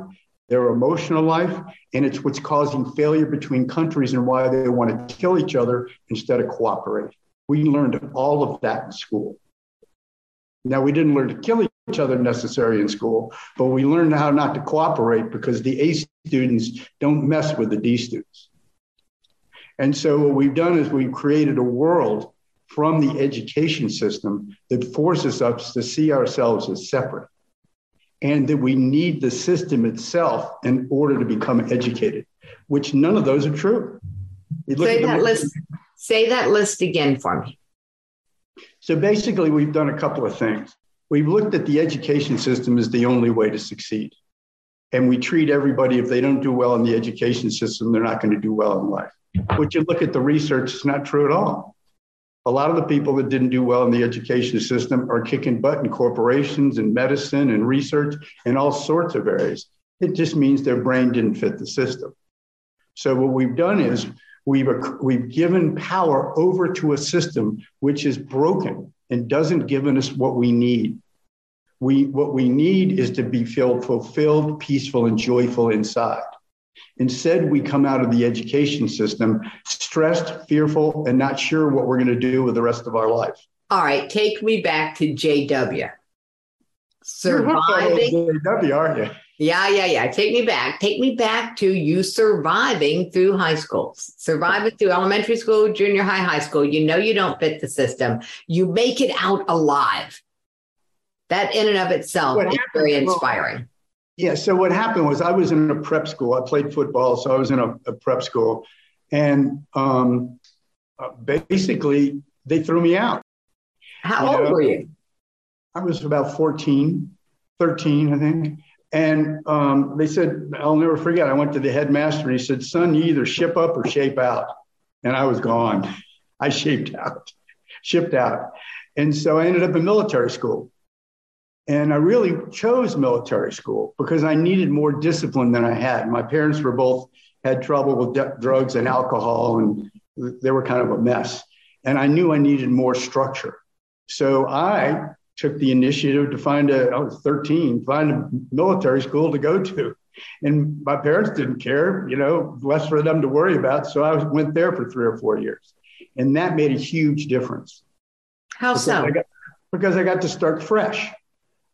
their 0.49 0.69
emotional 0.69 1.23
life, 1.23 1.59
and 1.95 2.05
it's 2.05 2.23
what's 2.23 2.39
causing 2.39 2.91
failure 2.93 3.27
between 3.27 3.67
countries 3.69 4.13
and 4.13 4.27
why 4.27 4.49
they 4.49 4.69
want 4.69 5.09
to 5.09 5.15
kill 5.15 5.39
each 5.39 5.55
other 5.55 5.89
instead 6.11 6.41
of 6.41 6.49
cooperate. 6.49 7.15
We 7.49 7.65
learned 7.65 8.11
all 8.15 8.43
of 8.43 8.61
that 8.61 8.85
in 8.85 8.93
school. 8.93 9.39
Now, 10.65 10.83
we 10.83 10.93
didn't 10.93 11.15
learn 11.15 11.29
to 11.29 11.39
kill 11.39 11.63
each 11.63 11.99
other 11.99 12.19
necessarily 12.19 12.83
in 12.83 12.89
school, 12.89 13.33
but 13.57 13.67
we 13.67 13.85
learned 13.85 14.13
how 14.15 14.31
not 14.31 14.55
to 14.55 14.61
cooperate 14.61 15.31
because 15.31 15.63
the 15.63 15.81
A 15.81 15.95
students 16.27 16.87
don't 17.01 17.27
mess 17.27 17.57
with 17.57 17.71
the 17.71 17.77
D 17.77 17.97
students. 17.97 18.51
And 19.79 19.97
so, 19.97 20.19
what 20.19 20.35
we've 20.35 20.55
done 20.55 20.79
is 20.79 20.91
we've 20.91 21.13
created 21.13 21.57
a 21.57 21.63
world 21.63 22.33
from 22.69 23.01
the 23.01 23.19
education 23.19 23.89
system 23.89 24.57
that 24.71 24.95
forces 24.95 25.43
us 25.43 25.73
to 25.73 25.83
see 25.83 26.13
ourselves 26.13 26.69
as 26.69 26.91
separate 26.91 27.29
and 28.23 28.49
that 28.49 28.57
we 28.57 28.75
need 28.75 29.21
the 29.21 29.31
system 29.31 29.85
itself 29.85 30.51
in 30.65 30.87
order 30.91 31.19
to 31.19 31.25
become 31.25 31.73
educated, 31.73 32.27
which 32.67 32.95
none 32.95 33.17
of 33.17 33.25
those 33.25 33.47
are 33.47 33.55
true. 33.55 33.99
Say 34.77 34.97
at 34.97 35.03
that 35.03 35.23
list. 35.23 35.57
Say 35.97 36.29
that 36.29 36.51
list 36.51 36.83
again 36.83 37.19
for 37.19 37.43
me. 37.43 37.59
So 38.81 38.97
basically, 38.97 39.51
we've 39.51 39.73
done 39.73 39.89
a 39.89 39.99
couple 39.99 40.27
of 40.27 40.37
things. 40.37 40.75
We've 41.11 41.27
looked 41.27 41.55
at 41.55 41.65
the 41.65 41.81
education 41.81 42.39
system 42.39 42.79
as 42.79 42.91
the 42.91 43.07
only 43.07 43.31
way 43.31 43.51
to 43.51 43.59
succeed. 43.59 44.13
And 44.93 45.09
we 45.09 45.19
treat 45.19 45.51
everybody, 45.51 45.99
if 45.99 46.09
they 46.09 46.21
don't 46.21 46.41
do 46.41 46.53
well 46.53 46.75
in 46.75 46.83
the 46.83 46.95
education 46.95 47.51
system, 47.51 47.93
they're 47.93 48.03
not 48.03 48.21
going 48.21 48.35
to 48.35 48.41
do 48.41 48.53
well 48.53 48.79
in 48.81 48.91
life. 48.91 49.13
But 49.49 49.75
you 49.75 49.85
look 49.89 50.03
at 50.03 50.13
the 50.13 50.21
research, 50.21 50.75
it's 50.75 50.85
not 50.85 51.05
true 51.05 51.25
at 51.25 51.31
all. 51.31 51.77
A 52.47 52.51
lot 52.51 52.71
of 52.71 52.77
the 52.77 52.83
people 52.83 53.15
that 53.17 53.29
didn't 53.29 53.51
do 53.51 53.63
well 53.63 53.85
in 53.85 53.91
the 53.91 54.03
education 54.03 54.59
system 54.61 55.11
are 55.11 55.21
kicking 55.21 55.61
butt 55.61 55.85
in 55.85 55.91
corporations 55.91 56.79
and 56.79 56.95
medicine 56.95 57.51
and 57.51 57.67
research 57.67 58.15
and 58.47 58.57
all 58.57 58.73
sorts 58.73 59.15
of 59.15 59.29
areas. 59.29 59.69
It 60.01 60.15
just 60.15 60.37
means 60.37 60.63
their 60.63 60.83
brain 60.83 61.13
didn't 61.13 61.35
fit 61.35 61.59
the 61.59 61.67
system. 61.67 62.15
So 62.95 63.15
what 63.15 63.33
we've 63.33 63.57
done 63.57 63.81
is 63.81 64.07
we've, 64.47 64.69
we've 65.03 65.29
given 65.29 65.77
power 65.77 66.39
over 66.39 66.73
to 66.75 66.95
a 66.95 66.99
system 66.99 67.59
which 67.81 68.07
is 68.07 68.17
broken 68.17 68.93
and 69.11 69.29
doesn't 69.29 69.67
give 69.67 69.87
us 69.87 70.13
what 70.13 70.37
we 70.37 70.53
need. 70.53 70.99
We, 71.81 72.07
what 72.07 72.35
we 72.35 72.49
need 72.49 72.99
is 72.99 73.11
to 73.13 73.23
be 73.23 73.45
feel 73.45 73.81
fulfilled, 73.81 74.59
peaceful, 74.59 75.07
and 75.07 75.19
joyful 75.19 75.71
inside. 75.71 76.23
Instead, 76.99 77.51
we 77.51 77.61
come 77.61 77.87
out 77.87 78.01
of 78.01 78.11
the 78.11 78.25
education 78.25 78.89
system 78.89 79.41
stressed, 79.67 80.49
fearful, 80.49 81.07
and 81.07 81.19
not 81.19 81.39
sure 81.39 81.69
what 81.71 81.87
we're 81.87 81.99
going 81.99 82.09
to 82.09 82.19
do 82.19 82.43
with 82.43 82.55
the 82.55 82.63
rest 82.63 82.87
of 82.87 82.97
our 82.97 83.09
life. 83.09 83.35
All 83.71 83.83
right, 83.83 84.09
take 84.09 84.43
me 84.43 84.63
back 84.63 84.97
to 84.97 85.13
JW. 85.13 85.91
Surviving. 87.05 88.41
JW, 88.45 88.77
aren't 88.77 88.99
you? 88.99 89.11
Yeah, 89.39 89.69
yeah, 89.69 89.87
yeah. 89.87 90.09
Take 90.09 90.33
me 90.33 90.43
back. 90.43 90.81
Take 90.81 90.99
me 90.99 91.15
back 91.15 91.57
to 91.59 91.73
you 91.73 92.03
surviving 92.03 93.11
through 93.13 93.39
high 93.39 93.55
school, 93.55 93.95
surviving 93.97 94.77
through 94.77 94.91
elementary 94.91 95.37
school, 95.37 95.73
junior 95.73 96.03
high, 96.03 96.19
high 96.19 96.41
school. 96.41 96.65
You 96.65 96.85
know 96.85 96.97
you 96.97 97.15
don't 97.15 97.39
fit 97.39 97.61
the 97.61 97.69
system. 97.69 98.21
You 98.49 98.67
make 98.67 99.01
it 99.01 99.15
out 99.21 99.45
alive. 99.49 100.21
That 101.29 101.55
in 101.55 101.69
and 101.69 101.77
of 101.79 101.93
itself 101.93 102.37
What 102.37 102.53
is 102.53 102.59
very 102.75 102.95
inspiring. 102.95 103.69
Yeah. 104.19 104.35
So 104.35 104.55
what 104.57 104.73
happened 104.73 105.07
was 105.07 105.21
I 105.21 105.31
was 105.31 105.53
in 105.53 105.71
a 105.71 105.81
prep 105.81 106.09
school. 106.09 106.35
I 106.35 106.47
played 106.47 106.75
football, 106.75 107.17
so 107.17 107.33
I 107.33 107.39
was 107.39 107.53
in 107.53 107.61
a, 107.61 107.77
a 107.87 107.93
prep 107.93 108.23
school, 108.23 108.67
and 109.13 109.65
um, 109.75 110.41
uh, 110.99 111.11
basically 111.13 112.21
they 112.45 112.63
threw 112.63 112.81
me 112.81 112.97
out. 112.97 113.23
How 114.03 114.25
you 114.25 114.37
old 114.37 114.45
know, 114.45 114.51
were 114.51 114.63
you? 114.63 114.89
I 115.75 115.81
was 115.81 116.05
about 116.05 116.37
14, 116.37 117.17
13, 117.61 118.13
I 118.13 118.19
think. 118.19 118.59
And 118.91 119.47
um, 119.47 119.95
they 119.97 120.09
said, 120.09 120.51
I'll 120.59 120.75
never 120.75 120.97
forget. 120.97 121.29
I 121.29 121.35
went 121.35 121.53
to 121.53 121.61
the 121.61 121.71
headmaster 121.71 122.23
and 122.23 122.33
he 122.33 122.45
said, 122.45 122.65
Son, 122.65 122.95
you 122.95 123.05
either 123.05 123.25
ship 123.25 123.57
up 123.57 123.77
or 123.77 123.87
shape 123.87 124.19
out. 124.19 124.49
And 125.05 125.15
I 125.15 125.25
was 125.25 125.39
gone. 125.39 125.89
I 126.41 126.49
shaped 126.49 126.95
out, 126.95 127.33
shipped 127.83 128.15
out. 128.15 128.55
And 128.97 129.15
so 129.15 129.39
I 129.39 129.47
ended 129.47 129.63
up 129.63 129.77
in 129.77 129.85
military 129.85 130.31
school. 130.31 130.73
And 131.69 131.93
I 131.93 131.97
really 131.97 132.35
chose 132.51 132.97
military 132.97 133.53
school 133.53 133.95
because 133.99 134.25
I 134.25 134.35
needed 134.35 134.71
more 134.71 134.91
discipline 134.91 135.53
than 135.53 135.67
I 135.67 135.75
had. 135.75 136.09
My 136.09 136.23
parents 136.23 136.61
were 136.61 136.73
both 136.73 137.09
had 137.45 137.63
trouble 137.63 137.95
with 137.95 138.15
de- 138.15 138.35
drugs 138.41 138.75
and 138.75 138.89
alcohol, 138.89 139.59
and 139.59 139.91
they 140.17 140.51
were 140.51 140.63
kind 140.63 140.81
of 140.81 140.91
a 140.91 140.99
mess. 140.99 141.43
And 141.85 141.99
I 141.99 142.07
knew 142.07 142.33
I 142.33 142.39
needed 142.39 142.71
more 142.71 142.95
structure. 142.95 143.59
So 144.09 144.49
I 144.49 145.11
took 145.37 145.59
the 145.59 145.71
initiative 145.71 146.31
to 146.31 146.39
find 146.39 146.71
a, 146.71 146.89
I 146.89 146.99
was 146.99 147.21
13, 147.21 147.85
find 147.85 148.11
a 148.11 148.29
military 148.51 149.03
school 149.03 149.31
to 149.31 149.39
go 149.39 149.63
to. 149.63 149.95
And 150.43 150.83
my 150.83 150.97
parents 150.97 151.31
didn't 151.31 151.61
care, 151.61 152.09
you 152.09 152.17
know, 152.17 152.59
less 152.63 152.89
for 152.89 153.03
them 153.03 153.23
to 153.23 153.29
worry 153.29 153.57
about. 153.57 153.87
So 153.87 154.03
I 154.03 154.17
went 154.25 154.55
there 154.55 154.73
for 154.73 154.91
three 154.91 155.07
or 155.07 155.17
four 155.19 155.39
years. 155.39 155.75
And 156.17 156.37
that 156.37 156.57
made 156.57 156.73
a 156.73 156.79
huge 156.79 157.27
difference. 157.27 157.85
How 158.57 158.73
Because 158.73 158.85
so? 158.85 159.05
I 159.05 159.11
got, 159.11 159.27
because 159.71 159.97
I 159.97 160.03
got 160.03 160.23
to 160.23 160.29
start 160.29 160.63
fresh. 160.63 161.09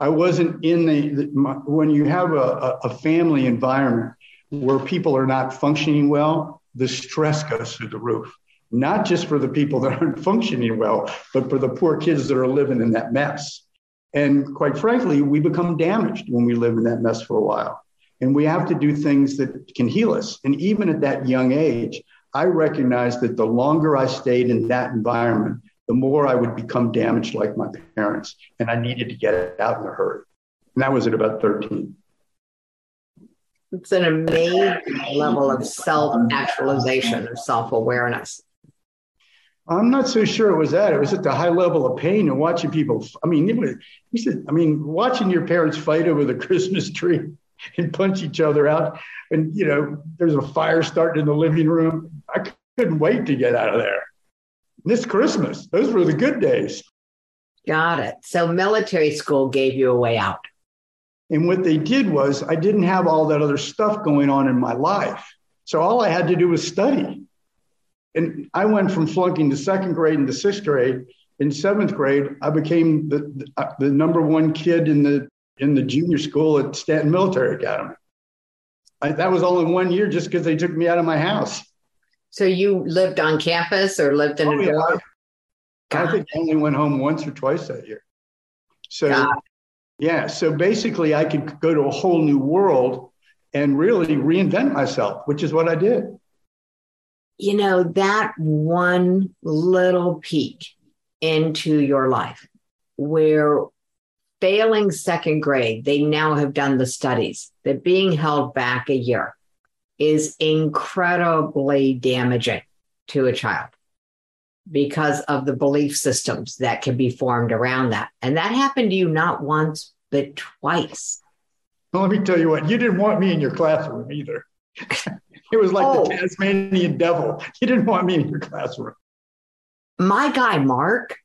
I 0.00 0.08
wasn't 0.08 0.64
in 0.64 0.86
the, 0.86 1.30
my, 1.32 1.52
when 1.52 1.90
you 1.90 2.04
have 2.04 2.32
a, 2.32 2.36
a, 2.36 2.78
a 2.84 2.90
family 2.98 3.46
environment 3.46 4.14
where 4.50 4.78
people 4.78 5.16
are 5.16 5.26
not 5.26 5.54
functioning 5.54 6.08
well, 6.08 6.60
the 6.74 6.88
stress 6.88 7.42
goes 7.44 7.76
through 7.76 7.88
the 7.88 7.98
roof. 7.98 8.34
Not 8.70 9.04
just 9.04 9.26
for 9.26 9.38
the 9.38 9.48
people 9.48 9.80
that 9.80 10.00
aren't 10.00 10.18
functioning 10.18 10.78
well, 10.78 11.08
but 11.32 11.48
for 11.48 11.58
the 11.58 11.68
poor 11.68 11.96
kids 11.96 12.26
that 12.28 12.36
are 12.36 12.48
living 12.48 12.80
in 12.80 12.90
that 12.92 13.12
mess. 13.12 13.62
And 14.12 14.54
quite 14.54 14.76
frankly, 14.76 15.22
we 15.22 15.40
become 15.40 15.76
damaged 15.76 16.26
when 16.28 16.44
we 16.44 16.54
live 16.54 16.76
in 16.76 16.84
that 16.84 17.00
mess 17.00 17.22
for 17.22 17.36
a 17.36 17.42
while. 17.42 17.80
And 18.20 18.34
we 18.34 18.44
have 18.44 18.66
to 18.68 18.74
do 18.74 18.94
things 18.94 19.36
that 19.36 19.74
can 19.74 19.88
heal 19.88 20.12
us. 20.12 20.38
And 20.44 20.60
even 20.60 20.88
at 20.88 21.00
that 21.02 21.28
young 21.28 21.52
age, 21.52 22.02
I 22.32 22.44
recognized 22.44 23.20
that 23.20 23.36
the 23.36 23.46
longer 23.46 23.96
I 23.96 24.06
stayed 24.06 24.50
in 24.50 24.68
that 24.68 24.90
environment, 24.90 25.62
the 25.88 25.94
more 25.94 26.26
I 26.26 26.34
would 26.34 26.56
become 26.56 26.92
damaged 26.92 27.34
like 27.34 27.56
my 27.56 27.68
parents. 27.94 28.36
And 28.58 28.70
I 28.70 28.80
needed 28.80 29.08
to 29.10 29.16
get 29.16 29.60
out 29.60 29.80
in 29.80 29.86
a 29.86 29.90
hurry. 29.90 30.22
And 30.74 30.82
that 30.82 30.92
was 30.92 31.06
at 31.06 31.14
about 31.14 31.40
13. 31.40 31.94
It's 33.72 33.92
an 33.92 34.04
amazing 34.04 34.76
level 35.14 35.50
of 35.50 35.66
self 35.66 36.16
actualization, 36.30 37.26
of 37.28 37.38
self 37.38 37.72
awareness. 37.72 38.40
I'm 39.66 39.90
not 39.90 40.08
so 40.08 40.24
sure 40.24 40.50
it 40.50 40.58
was 40.58 40.72
that. 40.72 40.92
It 40.92 41.00
was 41.00 41.14
at 41.14 41.22
the 41.22 41.32
high 41.32 41.48
level 41.48 41.86
of 41.86 41.98
pain 41.98 42.28
and 42.28 42.38
watching 42.38 42.70
people. 42.70 43.06
I 43.22 43.26
mean, 43.26 43.48
it 43.48 43.56
was, 43.56 43.74
he 44.12 44.18
said, 44.18 44.44
I 44.48 44.52
mean, 44.52 44.84
watching 44.84 45.30
your 45.30 45.46
parents 45.46 45.76
fight 45.76 46.06
over 46.06 46.24
the 46.24 46.34
Christmas 46.46 46.90
tree 46.90 47.20
and 47.78 47.92
punch 47.92 48.22
each 48.22 48.40
other 48.40 48.68
out. 48.68 49.00
And, 49.30 49.56
you 49.56 49.66
know, 49.66 50.02
there's 50.18 50.34
a 50.34 50.42
fire 50.42 50.82
starting 50.82 51.20
in 51.20 51.26
the 51.26 51.34
living 51.34 51.66
room. 51.66 52.22
I 52.28 52.52
couldn't 52.78 52.98
wait 52.98 53.26
to 53.26 53.36
get 53.36 53.54
out 53.54 53.74
of 53.74 53.80
there. 53.80 54.02
This 54.84 55.06
Christmas, 55.06 55.66
those 55.68 55.92
were 55.92 56.04
the 56.04 56.12
good 56.12 56.40
days. 56.40 56.82
Got 57.66 58.00
it. 58.00 58.16
So 58.22 58.46
military 58.46 59.12
school 59.12 59.48
gave 59.48 59.74
you 59.74 59.90
a 59.90 59.96
way 59.96 60.18
out. 60.18 60.44
And 61.30 61.48
what 61.48 61.64
they 61.64 61.78
did 61.78 62.10
was, 62.10 62.42
I 62.42 62.54
didn't 62.54 62.82
have 62.82 63.06
all 63.06 63.26
that 63.28 63.40
other 63.40 63.56
stuff 63.56 64.04
going 64.04 64.28
on 64.28 64.46
in 64.46 64.60
my 64.60 64.74
life. 64.74 65.24
So 65.64 65.80
all 65.80 66.02
I 66.02 66.10
had 66.10 66.28
to 66.28 66.36
do 66.36 66.48
was 66.48 66.66
study. 66.66 67.22
And 68.14 68.48
I 68.52 68.66
went 68.66 68.92
from 68.92 69.06
flunking 69.06 69.50
to 69.50 69.56
second 69.56 69.94
grade 69.94 70.18
into 70.18 70.32
sixth 70.32 70.64
grade. 70.64 71.06
In 71.40 71.50
seventh 71.50 71.94
grade, 71.94 72.36
I 72.42 72.50
became 72.50 73.08
the, 73.08 73.32
the, 73.34 73.46
uh, 73.56 73.72
the 73.78 73.90
number 73.90 74.20
one 74.20 74.52
kid 74.52 74.86
in 74.86 75.02
the 75.02 75.28
in 75.58 75.74
the 75.74 75.82
junior 75.82 76.18
school 76.18 76.58
at 76.58 76.76
Staunton 76.76 77.10
Military 77.10 77.56
Academy. 77.56 77.94
I, 79.00 79.12
that 79.12 79.30
was 79.30 79.42
all 79.42 79.60
in 79.60 79.72
one 79.72 79.92
year 79.92 80.08
just 80.08 80.26
because 80.26 80.44
they 80.44 80.56
took 80.56 80.72
me 80.72 80.88
out 80.88 80.98
of 80.98 81.04
my 81.04 81.18
house. 81.18 81.62
So 82.34 82.44
you 82.44 82.82
lived 82.84 83.20
on 83.20 83.38
campus 83.38 84.00
or 84.00 84.16
lived 84.16 84.40
in 84.40 84.48
oh, 84.48 84.60
a 84.60 84.64
dorm? 84.64 85.00
Yeah, 85.92 86.02
I, 86.02 86.10
think 86.10 86.26
I 86.34 86.38
only 86.40 86.56
went 86.56 86.74
home 86.74 86.98
once 86.98 87.24
or 87.24 87.30
twice 87.30 87.68
that 87.68 87.86
year. 87.86 88.02
So 88.88 89.28
yeah, 90.00 90.26
so 90.26 90.52
basically 90.52 91.14
I 91.14 91.26
could 91.26 91.60
go 91.60 91.72
to 91.72 91.82
a 91.82 91.92
whole 91.92 92.20
new 92.22 92.38
world 92.38 93.12
and 93.52 93.78
really 93.78 94.16
reinvent 94.16 94.72
myself, 94.72 95.22
which 95.26 95.44
is 95.44 95.52
what 95.52 95.68
I 95.68 95.76
did. 95.76 96.06
You 97.38 97.56
know, 97.56 97.84
that 97.84 98.32
one 98.36 99.32
little 99.44 100.16
peek 100.16 100.66
into 101.20 101.78
your 101.78 102.08
life 102.08 102.48
where 102.96 103.60
failing 104.40 104.90
second 104.90 105.38
grade, 105.38 105.84
they 105.84 106.02
now 106.02 106.34
have 106.34 106.52
done 106.52 106.78
the 106.78 106.86
studies 106.86 107.52
that 107.62 107.84
being 107.84 108.10
held 108.10 108.54
back 108.54 108.90
a 108.90 108.96
year 108.96 109.36
is 109.98 110.36
incredibly 110.38 111.94
damaging 111.94 112.62
to 113.08 113.26
a 113.26 113.32
child 113.32 113.68
because 114.70 115.20
of 115.22 115.44
the 115.44 115.54
belief 115.54 115.96
systems 115.96 116.56
that 116.56 116.82
can 116.82 116.96
be 116.96 117.10
formed 117.10 117.52
around 117.52 117.90
that. 117.90 118.10
And 118.22 118.36
that 118.36 118.52
happened 118.52 118.90
to 118.90 118.96
you 118.96 119.08
not 119.08 119.42
once, 119.42 119.92
but 120.10 120.36
twice. 120.36 121.20
Well, 121.92 122.02
let 122.02 122.10
me 122.10 122.24
tell 122.24 122.38
you 122.38 122.48
what, 122.48 122.68
you 122.68 122.78
didn't 122.78 122.98
want 122.98 123.20
me 123.20 123.32
in 123.32 123.40
your 123.40 123.54
classroom 123.54 124.10
either. 124.10 124.46
it 124.76 125.60
was 125.60 125.72
like 125.72 125.86
oh. 125.86 126.04
the 126.04 126.16
Tasmanian 126.16 126.96
devil. 126.98 127.42
You 127.60 127.66
didn't 127.66 127.86
want 127.86 128.06
me 128.06 128.14
in 128.14 128.28
your 128.28 128.40
classroom. 128.40 128.94
My 129.98 130.32
guy, 130.32 130.58
Mark, 130.58 131.16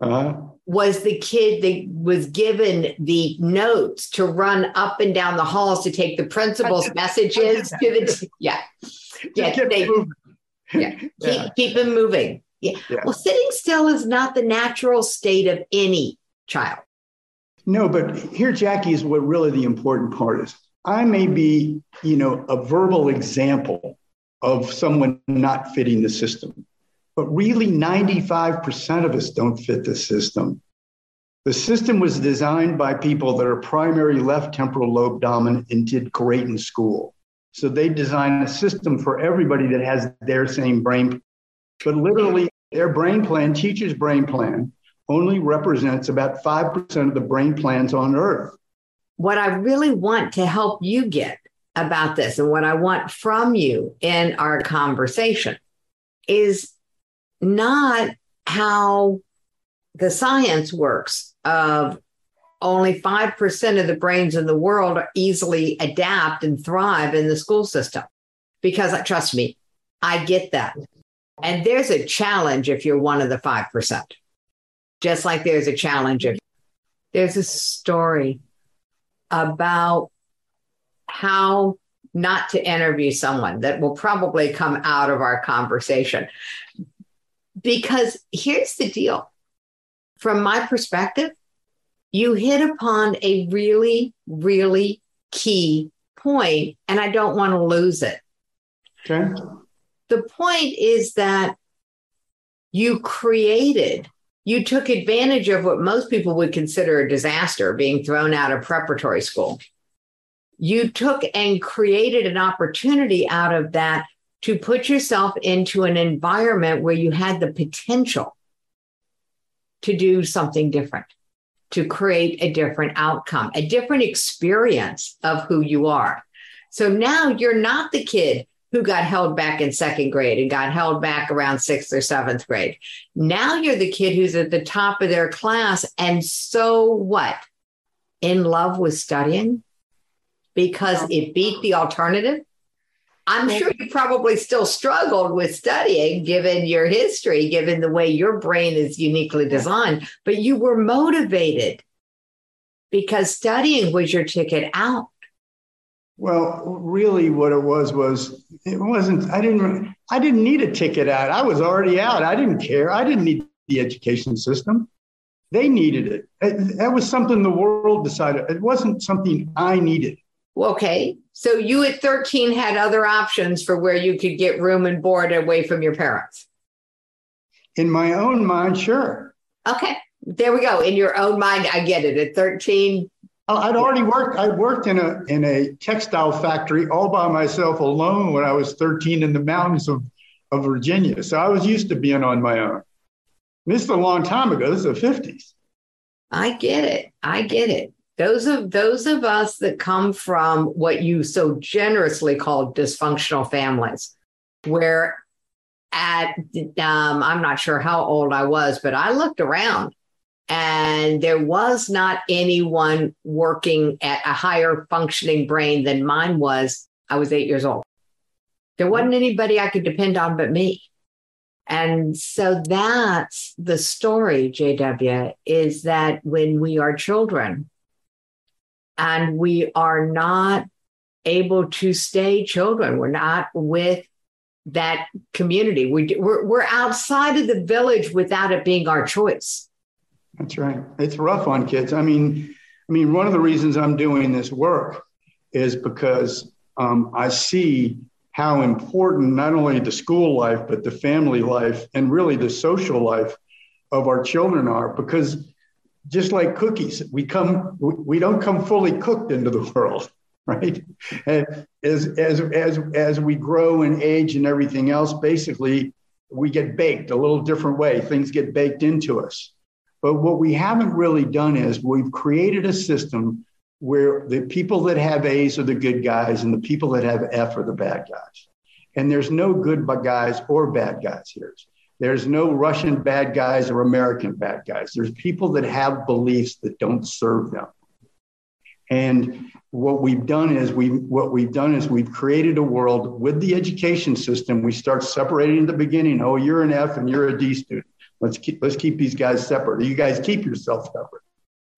uh-huh. 0.00 0.34
Was 0.66 1.02
the 1.02 1.18
kid 1.18 1.62
that 1.62 1.92
was 1.92 2.26
given 2.26 2.94
the 2.98 3.36
notes 3.40 4.08
to 4.10 4.24
run 4.24 4.66
up 4.74 5.00
and 5.00 5.14
down 5.14 5.36
the 5.36 5.44
halls 5.44 5.82
to 5.84 5.90
take 5.90 6.16
the 6.16 6.26
principal's 6.26 6.90
messages 6.94 7.68
to 7.68 7.76
the 7.80 8.28
yeah. 8.38 8.60
Yeah 9.34 9.54
they, 9.68 9.88
yeah 10.72 10.90
keep, 10.98 11.12
yeah. 11.18 11.48
keep 11.56 11.74
them 11.74 11.94
moving. 11.94 12.42
Yeah. 12.60 12.78
yeah. 12.88 13.00
Well 13.04 13.12
sitting 13.12 13.48
still 13.50 13.88
is 13.88 14.06
not 14.06 14.34
the 14.34 14.42
natural 14.42 15.02
state 15.02 15.48
of 15.48 15.64
any 15.72 16.18
child. 16.46 16.78
No 17.66 17.88
but 17.88 18.16
here 18.16 18.52
jackie 18.52 18.92
is 18.92 19.04
what 19.04 19.26
really 19.26 19.50
the 19.50 19.64
important 19.64 20.14
part 20.14 20.40
is. 20.40 20.54
I 20.84 21.04
may 21.04 21.26
be 21.26 21.82
you 22.02 22.16
know 22.16 22.44
a 22.48 22.62
verbal 22.62 23.08
example 23.08 23.98
of 24.42 24.72
someone 24.72 25.20
not 25.26 25.72
fitting 25.74 26.02
the 26.02 26.08
system 26.08 26.66
but 27.14 27.26
really, 27.26 27.66
95% 27.66 29.04
of 29.04 29.14
us 29.14 29.30
don't 29.30 29.56
fit 29.56 29.84
the 29.84 29.94
system. 29.94 30.60
The 31.44 31.52
system 31.52 31.98
was 31.98 32.20
designed 32.20 32.78
by 32.78 32.94
people 32.94 33.36
that 33.36 33.46
are 33.46 33.56
primary 33.56 34.20
left 34.20 34.54
temporal 34.54 34.94
lobe 34.94 35.20
dominant 35.20 35.66
and 35.70 35.86
did 35.86 36.12
great 36.12 36.42
in 36.42 36.56
school. 36.56 37.14
So 37.50 37.68
they 37.68 37.88
designed 37.88 38.44
a 38.44 38.48
system 38.48 38.98
for 38.98 39.20
everybody 39.20 39.66
that 39.66 39.84
has 39.84 40.10
their 40.20 40.46
same 40.46 40.82
brain. 40.82 41.20
But 41.84 41.96
literally, 41.96 42.48
their 42.70 42.90
brain 42.90 43.26
plan, 43.26 43.52
teacher's 43.52 43.92
brain 43.92 44.24
plan, 44.24 44.72
only 45.08 45.38
represents 45.38 46.08
about 46.08 46.42
5% 46.42 47.08
of 47.08 47.14
the 47.14 47.20
brain 47.20 47.54
plans 47.54 47.92
on 47.92 48.16
earth. 48.16 48.56
What 49.16 49.36
I 49.36 49.48
really 49.48 49.90
want 49.90 50.34
to 50.34 50.46
help 50.46 50.78
you 50.82 51.06
get 51.06 51.38
about 51.74 52.16
this 52.16 52.38
and 52.38 52.50
what 52.50 52.64
I 52.64 52.74
want 52.74 53.10
from 53.10 53.54
you 53.54 53.96
in 54.00 54.34
our 54.34 54.60
conversation 54.60 55.58
is 56.28 56.72
not 57.42 58.10
how 58.46 59.20
the 59.96 60.10
science 60.10 60.72
works 60.72 61.34
of 61.44 61.98
only 62.62 63.00
5% 63.00 63.80
of 63.80 63.86
the 63.86 63.96
brains 63.96 64.36
in 64.36 64.46
the 64.46 64.56
world 64.56 64.98
easily 65.14 65.76
adapt 65.80 66.44
and 66.44 66.64
thrive 66.64 67.14
in 67.14 67.28
the 67.28 67.36
school 67.36 67.64
system. 67.64 68.04
Because 68.62 68.94
trust 69.02 69.34
me, 69.34 69.58
I 70.00 70.24
get 70.24 70.52
that. 70.52 70.76
And 71.42 71.66
there's 71.66 71.90
a 71.90 72.04
challenge 72.04 72.70
if 72.70 72.84
you're 72.84 72.98
one 72.98 73.20
of 73.20 73.28
the 73.28 73.38
5%. 73.38 74.02
Just 75.00 75.24
like 75.24 75.42
there's 75.42 75.66
a 75.66 75.76
challenge 75.76 76.24
if 76.24 76.38
there's 77.12 77.36
a 77.36 77.42
story 77.42 78.38
about 79.30 80.10
how 81.08 81.76
not 82.14 82.50
to 82.50 82.64
interview 82.64 83.10
someone 83.10 83.60
that 83.60 83.80
will 83.80 83.94
probably 83.94 84.52
come 84.52 84.80
out 84.84 85.10
of 85.10 85.20
our 85.20 85.42
conversation. 85.42 86.28
Because 87.60 88.18
here's 88.32 88.74
the 88.76 88.90
deal 88.90 89.30
from 90.18 90.42
my 90.42 90.66
perspective, 90.66 91.32
you 92.12 92.34
hit 92.34 92.60
upon 92.70 93.16
a 93.22 93.48
really, 93.48 94.14
really 94.26 95.02
key 95.32 95.90
point, 96.16 96.76
and 96.86 97.00
I 97.00 97.08
don't 97.08 97.36
want 97.36 97.52
to 97.52 97.62
lose 97.62 98.02
it. 98.02 98.20
Okay. 99.04 99.32
The 100.08 100.22
point 100.22 100.74
is 100.78 101.14
that 101.14 101.56
you 102.70 103.00
created, 103.00 104.08
you 104.44 104.64
took 104.64 104.88
advantage 104.88 105.48
of 105.48 105.64
what 105.64 105.80
most 105.80 106.08
people 106.10 106.36
would 106.36 106.52
consider 106.52 107.00
a 107.00 107.08
disaster 107.08 107.72
being 107.72 108.04
thrown 108.04 108.32
out 108.32 108.52
of 108.52 108.62
preparatory 108.62 109.22
school. 109.22 109.58
You 110.58 110.90
took 110.90 111.24
and 111.34 111.60
created 111.60 112.26
an 112.26 112.38
opportunity 112.38 113.28
out 113.28 113.54
of 113.54 113.72
that 113.72 114.06
to 114.42 114.58
put 114.58 114.88
yourself 114.88 115.34
into 115.42 115.84
an 115.84 115.96
environment 115.96 116.82
where 116.82 116.94
you 116.94 117.10
had 117.10 117.40
the 117.40 117.52
potential 117.52 118.36
to 119.82 119.96
do 119.96 120.24
something 120.24 120.70
different, 120.70 121.06
to 121.70 121.86
create 121.86 122.42
a 122.42 122.52
different 122.52 122.92
outcome, 122.96 123.50
a 123.54 123.66
different 123.66 124.02
experience 124.02 125.16
of 125.22 125.44
who 125.44 125.60
you 125.60 125.86
are. 125.86 126.24
So 126.70 126.88
now 126.88 127.28
you're 127.28 127.56
not 127.56 127.92
the 127.92 128.04
kid 128.04 128.46
who 128.72 128.82
got 128.82 129.04
held 129.04 129.36
back 129.36 129.60
in 129.60 129.70
second 129.70 130.10
grade 130.10 130.38
and 130.38 130.50
got 130.50 130.72
held 130.72 131.02
back 131.02 131.30
around 131.30 131.58
sixth 131.58 131.92
or 131.92 132.00
seventh 132.00 132.46
grade. 132.46 132.78
Now 133.14 133.56
you're 133.56 133.76
the 133.76 133.92
kid 133.92 134.16
who's 134.16 134.34
at 134.34 134.50
the 134.50 134.62
top 134.62 135.02
of 135.02 135.10
their 135.10 135.28
class. 135.28 135.84
And 135.98 136.24
so 136.24 136.86
what? 136.86 137.36
In 138.22 138.44
love 138.44 138.78
with 138.78 138.96
studying 138.96 139.62
because 140.54 141.02
it 141.10 141.34
beat 141.34 141.60
the 141.60 141.74
alternative? 141.74 142.44
I'm 143.26 143.48
sure 143.48 143.72
you 143.78 143.88
probably 143.88 144.36
still 144.36 144.66
struggled 144.66 145.32
with 145.32 145.54
studying 145.54 146.24
given 146.24 146.66
your 146.66 146.86
history, 146.86 147.48
given 147.48 147.80
the 147.80 147.90
way 147.90 148.08
your 148.08 148.38
brain 148.38 148.74
is 148.74 148.98
uniquely 148.98 149.48
designed, 149.48 150.08
but 150.24 150.38
you 150.38 150.56
were 150.56 150.76
motivated 150.76 151.82
because 152.90 153.34
studying 153.34 153.92
was 153.92 154.12
your 154.12 154.24
ticket 154.24 154.70
out. 154.74 155.08
Well, 156.16 156.62
really 156.64 157.30
what 157.30 157.52
it 157.52 157.62
was 157.62 157.92
was 157.92 158.44
it 158.64 158.78
wasn't 158.78 159.30
I 159.30 159.40
didn't 159.40 159.94
I 160.10 160.18
didn't 160.18 160.44
need 160.44 160.60
a 160.60 160.70
ticket 160.70 161.08
out. 161.08 161.30
I 161.30 161.42
was 161.42 161.60
already 161.60 162.00
out. 162.00 162.22
I 162.22 162.36
didn't 162.36 162.58
care. 162.58 162.90
I 162.90 163.02
didn't 163.02 163.24
need 163.24 163.46
the 163.68 163.80
education 163.80 164.36
system. 164.36 164.88
They 165.52 165.68
needed 165.68 166.08
it. 166.08 166.76
That 166.78 166.92
was 166.92 167.08
something 167.08 167.42
the 167.42 167.50
world 167.50 168.04
decided. 168.04 168.50
It 168.50 168.60
wasn't 168.60 169.02
something 169.02 169.52
I 169.56 169.80
needed. 169.80 170.18
Okay. 170.56 171.18
So 171.32 171.52
you 171.54 171.84
at 171.84 172.00
13 172.00 172.52
had 172.52 172.76
other 172.76 173.06
options 173.06 173.62
for 173.64 173.78
where 173.78 173.96
you 173.96 174.18
could 174.18 174.38
get 174.38 174.60
room 174.60 174.86
and 174.86 175.02
board 175.02 175.32
away 175.32 175.62
from 175.62 175.82
your 175.82 175.94
parents. 175.94 176.46
In 177.76 177.90
my 177.90 178.12
own 178.12 178.44
mind, 178.44 178.78
sure. 178.78 179.34
Okay. 179.66 179.96
There 180.24 180.52
we 180.52 180.60
go. 180.60 180.80
In 180.80 180.94
your 180.94 181.18
own 181.18 181.38
mind, 181.38 181.66
I 181.72 181.84
get 181.84 182.04
it. 182.04 182.16
At 182.16 182.34
13. 182.34 183.10
I'd 183.48 183.76
already 183.76 184.02
worked. 184.02 184.38
I 184.38 184.48
worked 184.48 184.86
in 184.86 184.98
a 184.98 185.22
in 185.24 185.44
a 185.44 185.72
textile 185.74 186.32
factory 186.32 186.88
all 186.88 187.08
by 187.08 187.28
myself 187.28 187.80
alone 187.80 188.32
when 188.32 188.44
I 188.44 188.52
was 188.52 188.74
13 188.74 189.22
in 189.22 189.32
the 189.32 189.40
mountains 189.40 189.88
of, 189.88 190.02
of 190.52 190.64
Virginia. 190.64 191.22
So 191.22 191.38
I 191.38 191.48
was 191.48 191.66
used 191.66 191.88
to 191.88 191.96
being 191.96 192.22
on 192.22 192.40
my 192.40 192.60
own. 192.60 192.82
This 193.66 193.82
is 193.82 193.88
a 193.88 193.96
long 193.96 194.22
time 194.22 194.52
ago. 194.52 194.70
This 194.70 194.84
is 194.84 195.00
the 195.00 195.06
50s. 195.06 195.52
I 196.30 196.54
get 196.54 196.84
it. 196.84 197.12
I 197.22 197.42
get 197.42 197.68
it. 197.68 197.92
Those 198.18 198.46
of 198.46 198.70
those 198.70 199.06
of 199.06 199.24
us 199.24 199.58
that 199.58 199.78
come 199.78 200.12
from 200.12 200.66
what 200.66 201.02
you 201.02 201.22
so 201.22 201.56
generously 201.58 202.36
called 202.36 202.76
dysfunctional 202.76 203.50
families, 203.50 204.14
where 204.64 205.18
at 205.92 206.36
um, 206.78 207.22
I'm 207.22 207.42
not 207.42 207.58
sure 207.58 207.78
how 207.78 208.04
old 208.04 208.32
I 208.32 208.44
was, 208.44 208.80
but 208.80 208.94
I 208.94 209.12
looked 209.12 209.40
around 209.40 209.94
and 210.48 211.22
there 211.22 211.42
was 211.42 211.88
not 211.88 212.20
anyone 212.28 213.14
working 213.24 213.96
at 214.02 214.20
a 214.26 214.32
higher 214.32 214.86
functioning 214.90 215.46
brain 215.46 215.84
than 215.84 216.04
mine 216.04 216.38
was. 216.38 216.88
I 217.08 217.16
was 217.16 217.32
eight 217.32 217.46
years 217.46 217.64
old. 217.64 217.84
There 218.78 218.90
wasn't 218.90 219.14
anybody 219.14 219.60
I 219.60 219.68
could 219.68 219.84
depend 219.84 220.16
on 220.16 220.36
but 220.36 220.50
me. 220.50 220.82
And 221.66 222.16
so 222.16 222.62
that's 222.66 223.54
the 223.56 223.78
story, 223.78 224.50
JW, 224.50 225.32
is 225.46 225.82
that 225.82 226.20
when 226.24 226.60
we 226.60 226.78
are 226.78 226.94
children 226.94 227.70
and 228.98 229.36
we 229.36 229.72
are 229.74 230.06
not 230.06 230.66
able 231.24 231.70
to 231.70 231.92
stay 231.92 232.44
children, 232.44 232.98
we're 232.98 233.08
not 233.08 233.48
with 233.54 234.06
that 234.66 235.08
community. 235.32 235.90
We, 235.90 236.16
we're, 236.18 236.44
we're 236.44 236.62
outside 236.62 237.36
of 237.36 237.46
the 237.46 237.64
village 237.64 238.12
without 238.12 238.52
it 238.52 238.64
being 238.64 238.88
our 238.88 239.04
choice. 239.04 239.68
That's 240.38 240.56
right. 240.56 240.80
It's 240.98 241.16
rough 241.16 241.46
on 241.46 241.66
kids. 241.66 241.92
I 241.92 242.02
mean, 242.02 242.54
I 242.88 242.92
mean, 242.92 243.12
one 243.12 243.26
of 243.26 243.32
the 243.32 243.40
reasons 243.40 243.76
I'm 243.76 243.96
doing 243.96 244.32
this 244.32 244.52
work 244.52 245.04
is 245.52 245.76
because 245.76 246.52
um, 246.76 247.10
I 247.14 247.28
see 247.28 247.98
how 248.32 248.62
important 248.62 249.34
not 249.34 249.52
only 249.52 249.78
the 249.78 249.92
school 249.92 250.36
life, 250.36 250.60
but 250.66 250.82
the 250.82 250.90
family 250.90 251.42
life 251.42 251.86
and 251.94 252.10
really 252.10 252.36
the 252.36 252.48
social 252.48 253.02
life 253.02 253.36
of 253.92 254.08
our 254.08 254.22
children 254.22 254.68
are. 254.68 254.88
Because 254.94 255.44
just 256.08 256.32
like 256.32 256.56
cookies, 256.56 257.02
we 257.10 257.24
come, 257.24 257.76
we 257.80 258.18
don't 258.18 258.40
come 258.40 258.64
fully 258.64 258.92
cooked 258.98 259.32
into 259.32 259.50
the 259.50 259.72
world 259.74 260.10
right? 260.46 260.84
And 261.26 261.66
as 261.84 262.06
as 262.18 262.40
as 262.40 262.78
as 262.94 263.20
we 263.20 263.36
grow 263.36 263.82
and 263.82 264.02
age 264.02 264.34
and 264.34 264.44
everything 264.46 264.90
else, 264.90 265.12
basically 265.12 265.92
we 266.30 266.50
get 266.50 266.76
baked 266.76 267.10
a 267.10 267.16
little 267.16 267.42
different 267.42 267.78
way. 267.78 268.00
Things 268.00 268.32
get 268.32 268.52
baked 268.52 268.82
into 268.82 269.20
us. 269.20 269.52
But 270.00 270.14
what 270.14 270.40
we 270.40 270.52
haven't 270.52 270.94
really 270.94 271.24
done 271.24 271.56
is 271.56 271.82
we've 271.82 272.10
created 272.10 272.66
a 272.66 272.72
system 272.72 273.44
where 273.78 274.26
the 274.28 274.42
people 274.42 274.82
that 274.84 274.96
have 274.96 275.26
A's 275.26 275.58
are 275.60 275.64
the 275.64 275.74
good 275.74 276.02
guys 276.02 276.42
and 276.42 276.52
the 276.52 276.66
people 276.66 276.90
that 276.90 277.04
have 277.04 277.28
F 277.30 277.56
are 277.56 277.64
the 277.64 277.72
bad 277.72 278.06
guys. 278.10 278.48
And 278.96 279.10
there's 279.10 279.30
no 279.30 279.54
good 279.54 279.86
guys 280.02 280.40
or 280.48 280.72
bad 280.72 281.02
guys 281.04 281.30
here. 281.30 281.54
There's 282.02 282.26
no 282.26 282.50
Russian 282.50 283.00
bad 283.00 283.32
guys 283.32 283.70
or 283.70 283.80
American 283.80 284.32
bad 284.32 284.62
guys. 284.66 284.90
There's 284.92 285.12
people 285.12 285.52
that 285.52 285.62
have 285.62 286.04
beliefs 286.04 286.56
that 286.56 286.76
don't 286.80 287.06
serve 287.06 287.52
them. 287.52 287.68
And 288.90 289.52
what 289.70 290.02
we've 290.02 290.26
done 290.26 290.56
is 290.56 290.72
we 290.72 290.88
what 290.88 291.30
we've 291.30 291.52
done 291.52 291.76
is 291.76 291.88
we've 291.88 292.10
created 292.10 292.58
a 292.58 292.62
world 292.62 293.20
with 293.20 293.40
the 293.40 293.54
education 293.54 294.16
system. 294.16 294.62
We 294.62 294.72
start 294.72 295.04
separating 295.04 295.58
in 295.58 295.66
the 295.66 295.72
beginning. 295.74 296.20
Oh, 296.20 296.34
you're 296.34 296.64
an 296.64 296.72
F 296.72 296.96
and 296.96 297.08
you're 297.08 297.28
a 297.28 297.38
D 297.38 297.54
student. 297.54 297.86
Let's 298.20 298.36
keep 298.36 298.58
let's 298.60 298.74
keep 298.74 298.98
these 298.98 299.14
guys 299.14 299.46
separate. 299.46 299.84
You 299.84 299.94
guys 299.94 300.18
keep 300.18 300.44
yourself 300.44 300.86
separate. 300.86 301.22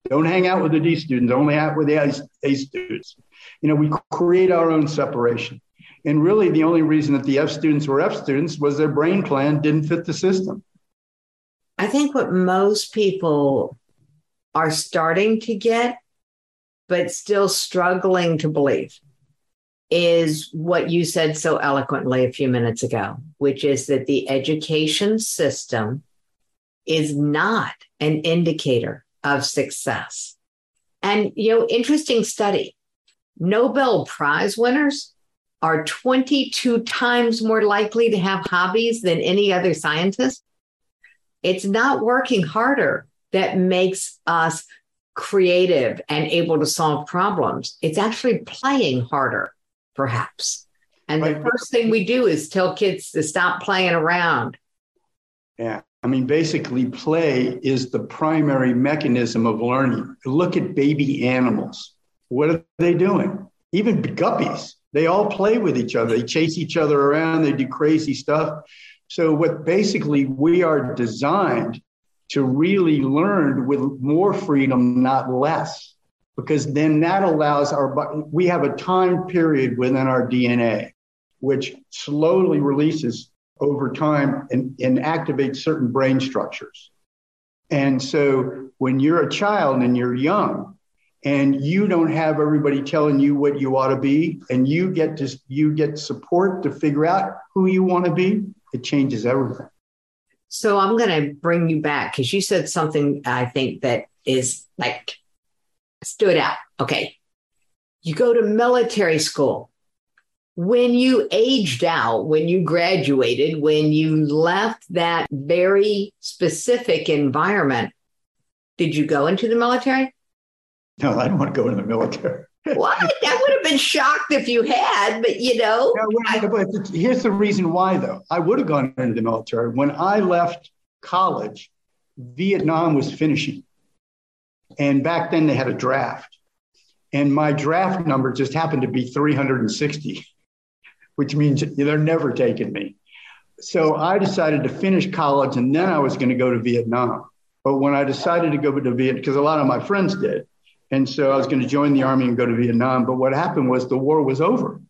Don't 0.09 0.25
hang 0.25 0.47
out 0.47 0.63
with 0.63 0.71
the 0.71 0.79
D 0.79 0.95
students. 0.95 1.31
Only 1.31 1.53
out 1.53 1.77
with 1.77 1.85
the 1.85 1.97
A 2.41 2.55
students. 2.55 3.15
You 3.61 3.69
know, 3.69 3.75
we 3.75 3.91
create 4.11 4.49
our 4.49 4.71
own 4.71 4.87
separation. 4.87 5.61
And 6.05 6.23
really, 6.23 6.49
the 6.49 6.63
only 6.63 6.83
reason 6.83 7.13
that 7.13 7.23
the 7.23 7.39
F 7.39 7.49
students 7.49 7.87
were 7.87 7.99
F 7.99 8.15
students 8.15 8.59
was 8.59 8.77
their 8.77 8.89
brain 8.89 9.23
plan 9.23 9.61
didn't 9.61 9.87
fit 9.87 10.05
the 10.05 10.13
system. 10.13 10.63
I 11.77 11.87
think 11.87 12.13
what 12.13 12.31
most 12.31 12.93
people 12.93 13.77
are 14.53 14.71
starting 14.71 15.39
to 15.41 15.55
get 15.55 15.97
but 16.87 17.11
still 17.11 17.49
struggling 17.49 18.37
to 18.37 18.47
believe 18.49 18.99
is 19.89 20.49
what 20.53 20.89
you 20.89 21.03
said 21.03 21.37
so 21.37 21.57
eloquently 21.57 22.25
a 22.25 22.31
few 22.31 22.47
minutes 22.47 22.83
ago, 22.83 23.17
which 23.37 23.63
is 23.63 23.87
that 23.87 24.05
the 24.05 24.29
education 24.29 25.17
system 25.17 26.03
is 26.85 27.15
not 27.15 27.73
an 27.99 28.19
indicator 28.19 29.03
of 29.23 29.43
success. 29.43 30.37
And, 31.01 31.31
you 31.35 31.51
know, 31.51 31.67
interesting 31.67 32.23
study 32.23 32.75
Nobel 33.37 34.05
Prize 34.05 34.57
winners 34.57 35.14
are 35.61 35.83
22 35.83 36.83
times 36.83 37.41
more 37.41 37.63
likely 37.63 38.11
to 38.11 38.17
have 38.17 38.45
hobbies 38.45 39.01
than 39.01 39.19
any 39.19 39.51
other 39.51 39.73
scientist. 39.73 40.43
It's 41.41 41.65
not 41.65 42.03
working 42.03 42.43
harder 42.43 43.07
that 43.31 43.57
makes 43.57 44.19
us 44.25 44.65
creative 45.13 46.01
and 46.09 46.27
able 46.27 46.59
to 46.59 46.65
solve 46.65 47.07
problems. 47.07 47.77
It's 47.81 47.97
actually 47.97 48.39
playing 48.39 49.01
harder, 49.01 49.53
perhaps. 49.95 50.67
And 51.07 51.23
the 51.23 51.39
first 51.39 51.71
thing 51.71 51.89
we 51.89 52.03
do 52.03 52.25
is 52.25 52.49
tell 52.49 52.75
kids 52.75 53.11
to 53.11 53.23
stop 53.23 53.61
playing 53.61 53.93
around. 53.93 54.57
Yeah. 55.57 55.81
I 56.03 56.07
mean, 56.07 56.27
basically, 56.27 56.85
play 56.85 57.59
is 57.63 57.89
the 57.89 57.99
primary 57.99 58.75
mechanism 58.75 59.47
of 59.47 59.59
learning. 59.59 60.15
Look 60.23 60.55
at 60.55 60.75
baby 60.75 61.27
animals. 61.27 61.95
What 62.27 62.49
are 62.51 62.63
they 62.77 62.93
doing? 62.93 63.47
Even 63.71 64.03
guppies, 64.03 64.75
they 64.95 65.07
all 65.07 65.27
play 65.27 65.57
with 65.57 65.77
each 65.77 65.97
other. 65.97 66.15
They 66.15 66.23
chase 66.23 66.57
each 66.57 66.77
other 66.77 66.97
around, 66.99 67.41
they 67.41 67.51
do 67.51 67.67
crazy 67.67 68.13
stuff. 68.13 68.63
So, 69.09 69.33
what 69.33 69.65
basically 69.65 70.23
we 70.25 70.63
are 70.63 70.95
designed 70.95 71.81
to 72.29 72.43
really 72.43 73.01
learn 73.01 73.67
with 73.67 73.81
more 73.99 74.33
freedom, 74.33 75.03
not 75.03 75.29
less, 75.29 75.95
because 76.37 76.71
then 76.73 77.01
that 77.01 77.23
allows 77.23 77.73
our, 77.73 78.23
we 78.31 78.47
have 78.47 78.63
a 78.63 78.75
time 78.75 79.27
period 79.27 79.77
within 79.77 80.07
our 80.07 80.27
DNA, 80.27 80.91
which 81.39 81.75
slowly 81.89 82.61
releases 82.61 83.29
over 83.59 83.91
time 83.91 84.47
and, 84.49 84.79
and 84.79 84.97
activates 84.99 85.57
certain 85.57 85.91
brain 85.91 86.21
structures. 86.21 86.89
And 87.69 88.01
so 88.01 88.69
when 88.77 89.01
you're 89.01 89.23
a 89.23 89.29
child 89.29 89.81
and 89.81 89.97
you're 89.97 90.15
young, 90.15 90.74
and 91.25 91.63
you 91.63 91.87
don't 91.87 92.11
have 92.11 92.39
everybody 92.39 92.81
telling 92.81 93.19
you 93.19 93.35
what 93.35 93.59
you 93.59 93.75
ought 93.75 93.89
to 93.89 93.99
be 93.99 94.41
and 94.49 94.67
you 94.67 94.91
get 94.91 95.17
to 95.17 95.37
you 95.47 95.73
get 95.73 95.97
support 95.97 96.63
to 96.63 96.71
figure 96.71 97.05
out 97.05 97.37
who 97.53 97.65
you 97.65 97.83
want 97.83 98.05
to 98.05 98.13
be 98.13 98.43
it 98.73 98.83
changes 98.83 99.25
everything 99.25 99.67
so 100.47 100.77
I'm 100.77 100.97
going 100.97 101.09
to 101.09 101.33
bring 101.33 101.69
you 101.69 101.81
back 101.81 102.13
because 102.13 102.31
you 102.31 102.39
said 102.39 102.69
something 102.69 103.23
I 103.25 103.45
think 103.45 103.81
that 103.81 104.05
is 104.23 104.65
like 104.77 105.17
stood 106.03 106.37
out. 106.37 106.55
Okay. 106.79 107.17
You 108.03 108.15
go 108.15 108.33
to 108.33 108.41
military 108.41 109.19
school. 109.19 109.69
When 110.55 110.93
you 110.93 111.27
aged 111.31 111.83
out, 111.83 112.27
when 112.27 112.47
you 112.47 112.63
graduated, 112.63 113.61
when 113.61 113.91
you 113.91 114.25
left 114.25 114.85
that 114.93 115.27
very 115.29 116.13
specific 116.21 117.09
environment, 117.09 117.91
did 118.77 118.95
you 118.95 119.05
go 119.05 119.27
into 119.27 119.49
the 119.49 119.57
military? 119.57 120.13
No, 121.01 121.19
I 121.19 121.27
don't 121.27 121.37
want 121.37 121.53
to 121.53 121.61
go 121.61 121.67
into 121.67 121.81
the 121.81 121.87
military. 121.87 122.45
what? 122.73 122.97
I 123.01 123.37
would 123.41 123.51
have 123.51 123.63
been 123.63 123.77
shocked 123.77 124.31
if 124.31 124.47
you 124.47 124.63
had, 124.63 125.21
but 125.21 125.39
you 125.39 125.57
know. 125.57 125.93
Well, 125.95 126.49
but 126.49 126.87
here's 126.87 127.23
the 127.23 127.31
reason 127.31 127.71
why, 127.71 127.97
though. 127.97 128.23
I 128.29 128.39
would 128.39 128.59
have 128.59 128.67
gone 128.67 128.93
into 128.97 129.13
the 129.13 129.21
military. 129.21 129.69
When 129.69 129.91
I 129.91 130.19
left 130.19 130.71
college, 131.01 131.69
Vietnam 132.17 132.95
was 132.95 133.13
finishing. 133.13 133.63
And 134.79 135.03
back 135.03 135.31
then 135.31 135.47
they 135.47 135.53
had 135.53 135.67
a 135.67 135.73
draft. 135.73 136.37
And 137.13 137.33
my 137.33 137.53
draft 137.53 138.05
number 138.05 138.33
just 138.33 138.53
happened 138.53 138.81
to 138.81 138.87
be 138.87 139.05
360, 139.05 140.25
which 141.15 141.35
means 141.35 141.61
they're 141.61 141.97
never 141.97 142.33
taking 142.33 142.73
me. 142.73 142.95
So 143.59 143.95
I 143.95 144.17
decided 144.17 144.63
to 144.63 144.69
finish 144.69 145.09
college 145.11 145.55
and 145.55 145.73
then 145.73 145.89
I 145.89 145.99
was 145.99 146.17
going 146.17 146.29
to 146.29 146.35
go 146.35 146.51
to 146.51 146.59
Vietnam. 146.59 147.25
But 147.63 147.77
when 147.77 147.93
I 147.93 148.03
decided 148.03 148.51
to 148.51 148.57
go 148.57 148.77
to 148.77 148.91
Vietnam, 148.91 149.21
because 149.21 149.35
a 149.35 149.41
lot 149.41 149.59
of 149.59 149.67
my 149.67 149.79
friends 149.79 150.15
did, 150.15 150.47
and 150.91 151.07
so 151.07 151.31
I 151.31 151.37
was 151.37 151.47
going 151.47 151.61
to 151.61 151.67
join 151.67 151.93
the 151.93 152.03
army 152.03 152.25
and 152.25 152.37
go 152.37 152.45
to 152.45 152.55
Vietnam. 152.55 153.05
But 153.05 153.15
what 153.15 153.33
happened 153.33 153.69
was 153.69 153.87
the 153.87 153.97
war 153.97 154.23
was 154.23 154.41
over. 154.41 154.81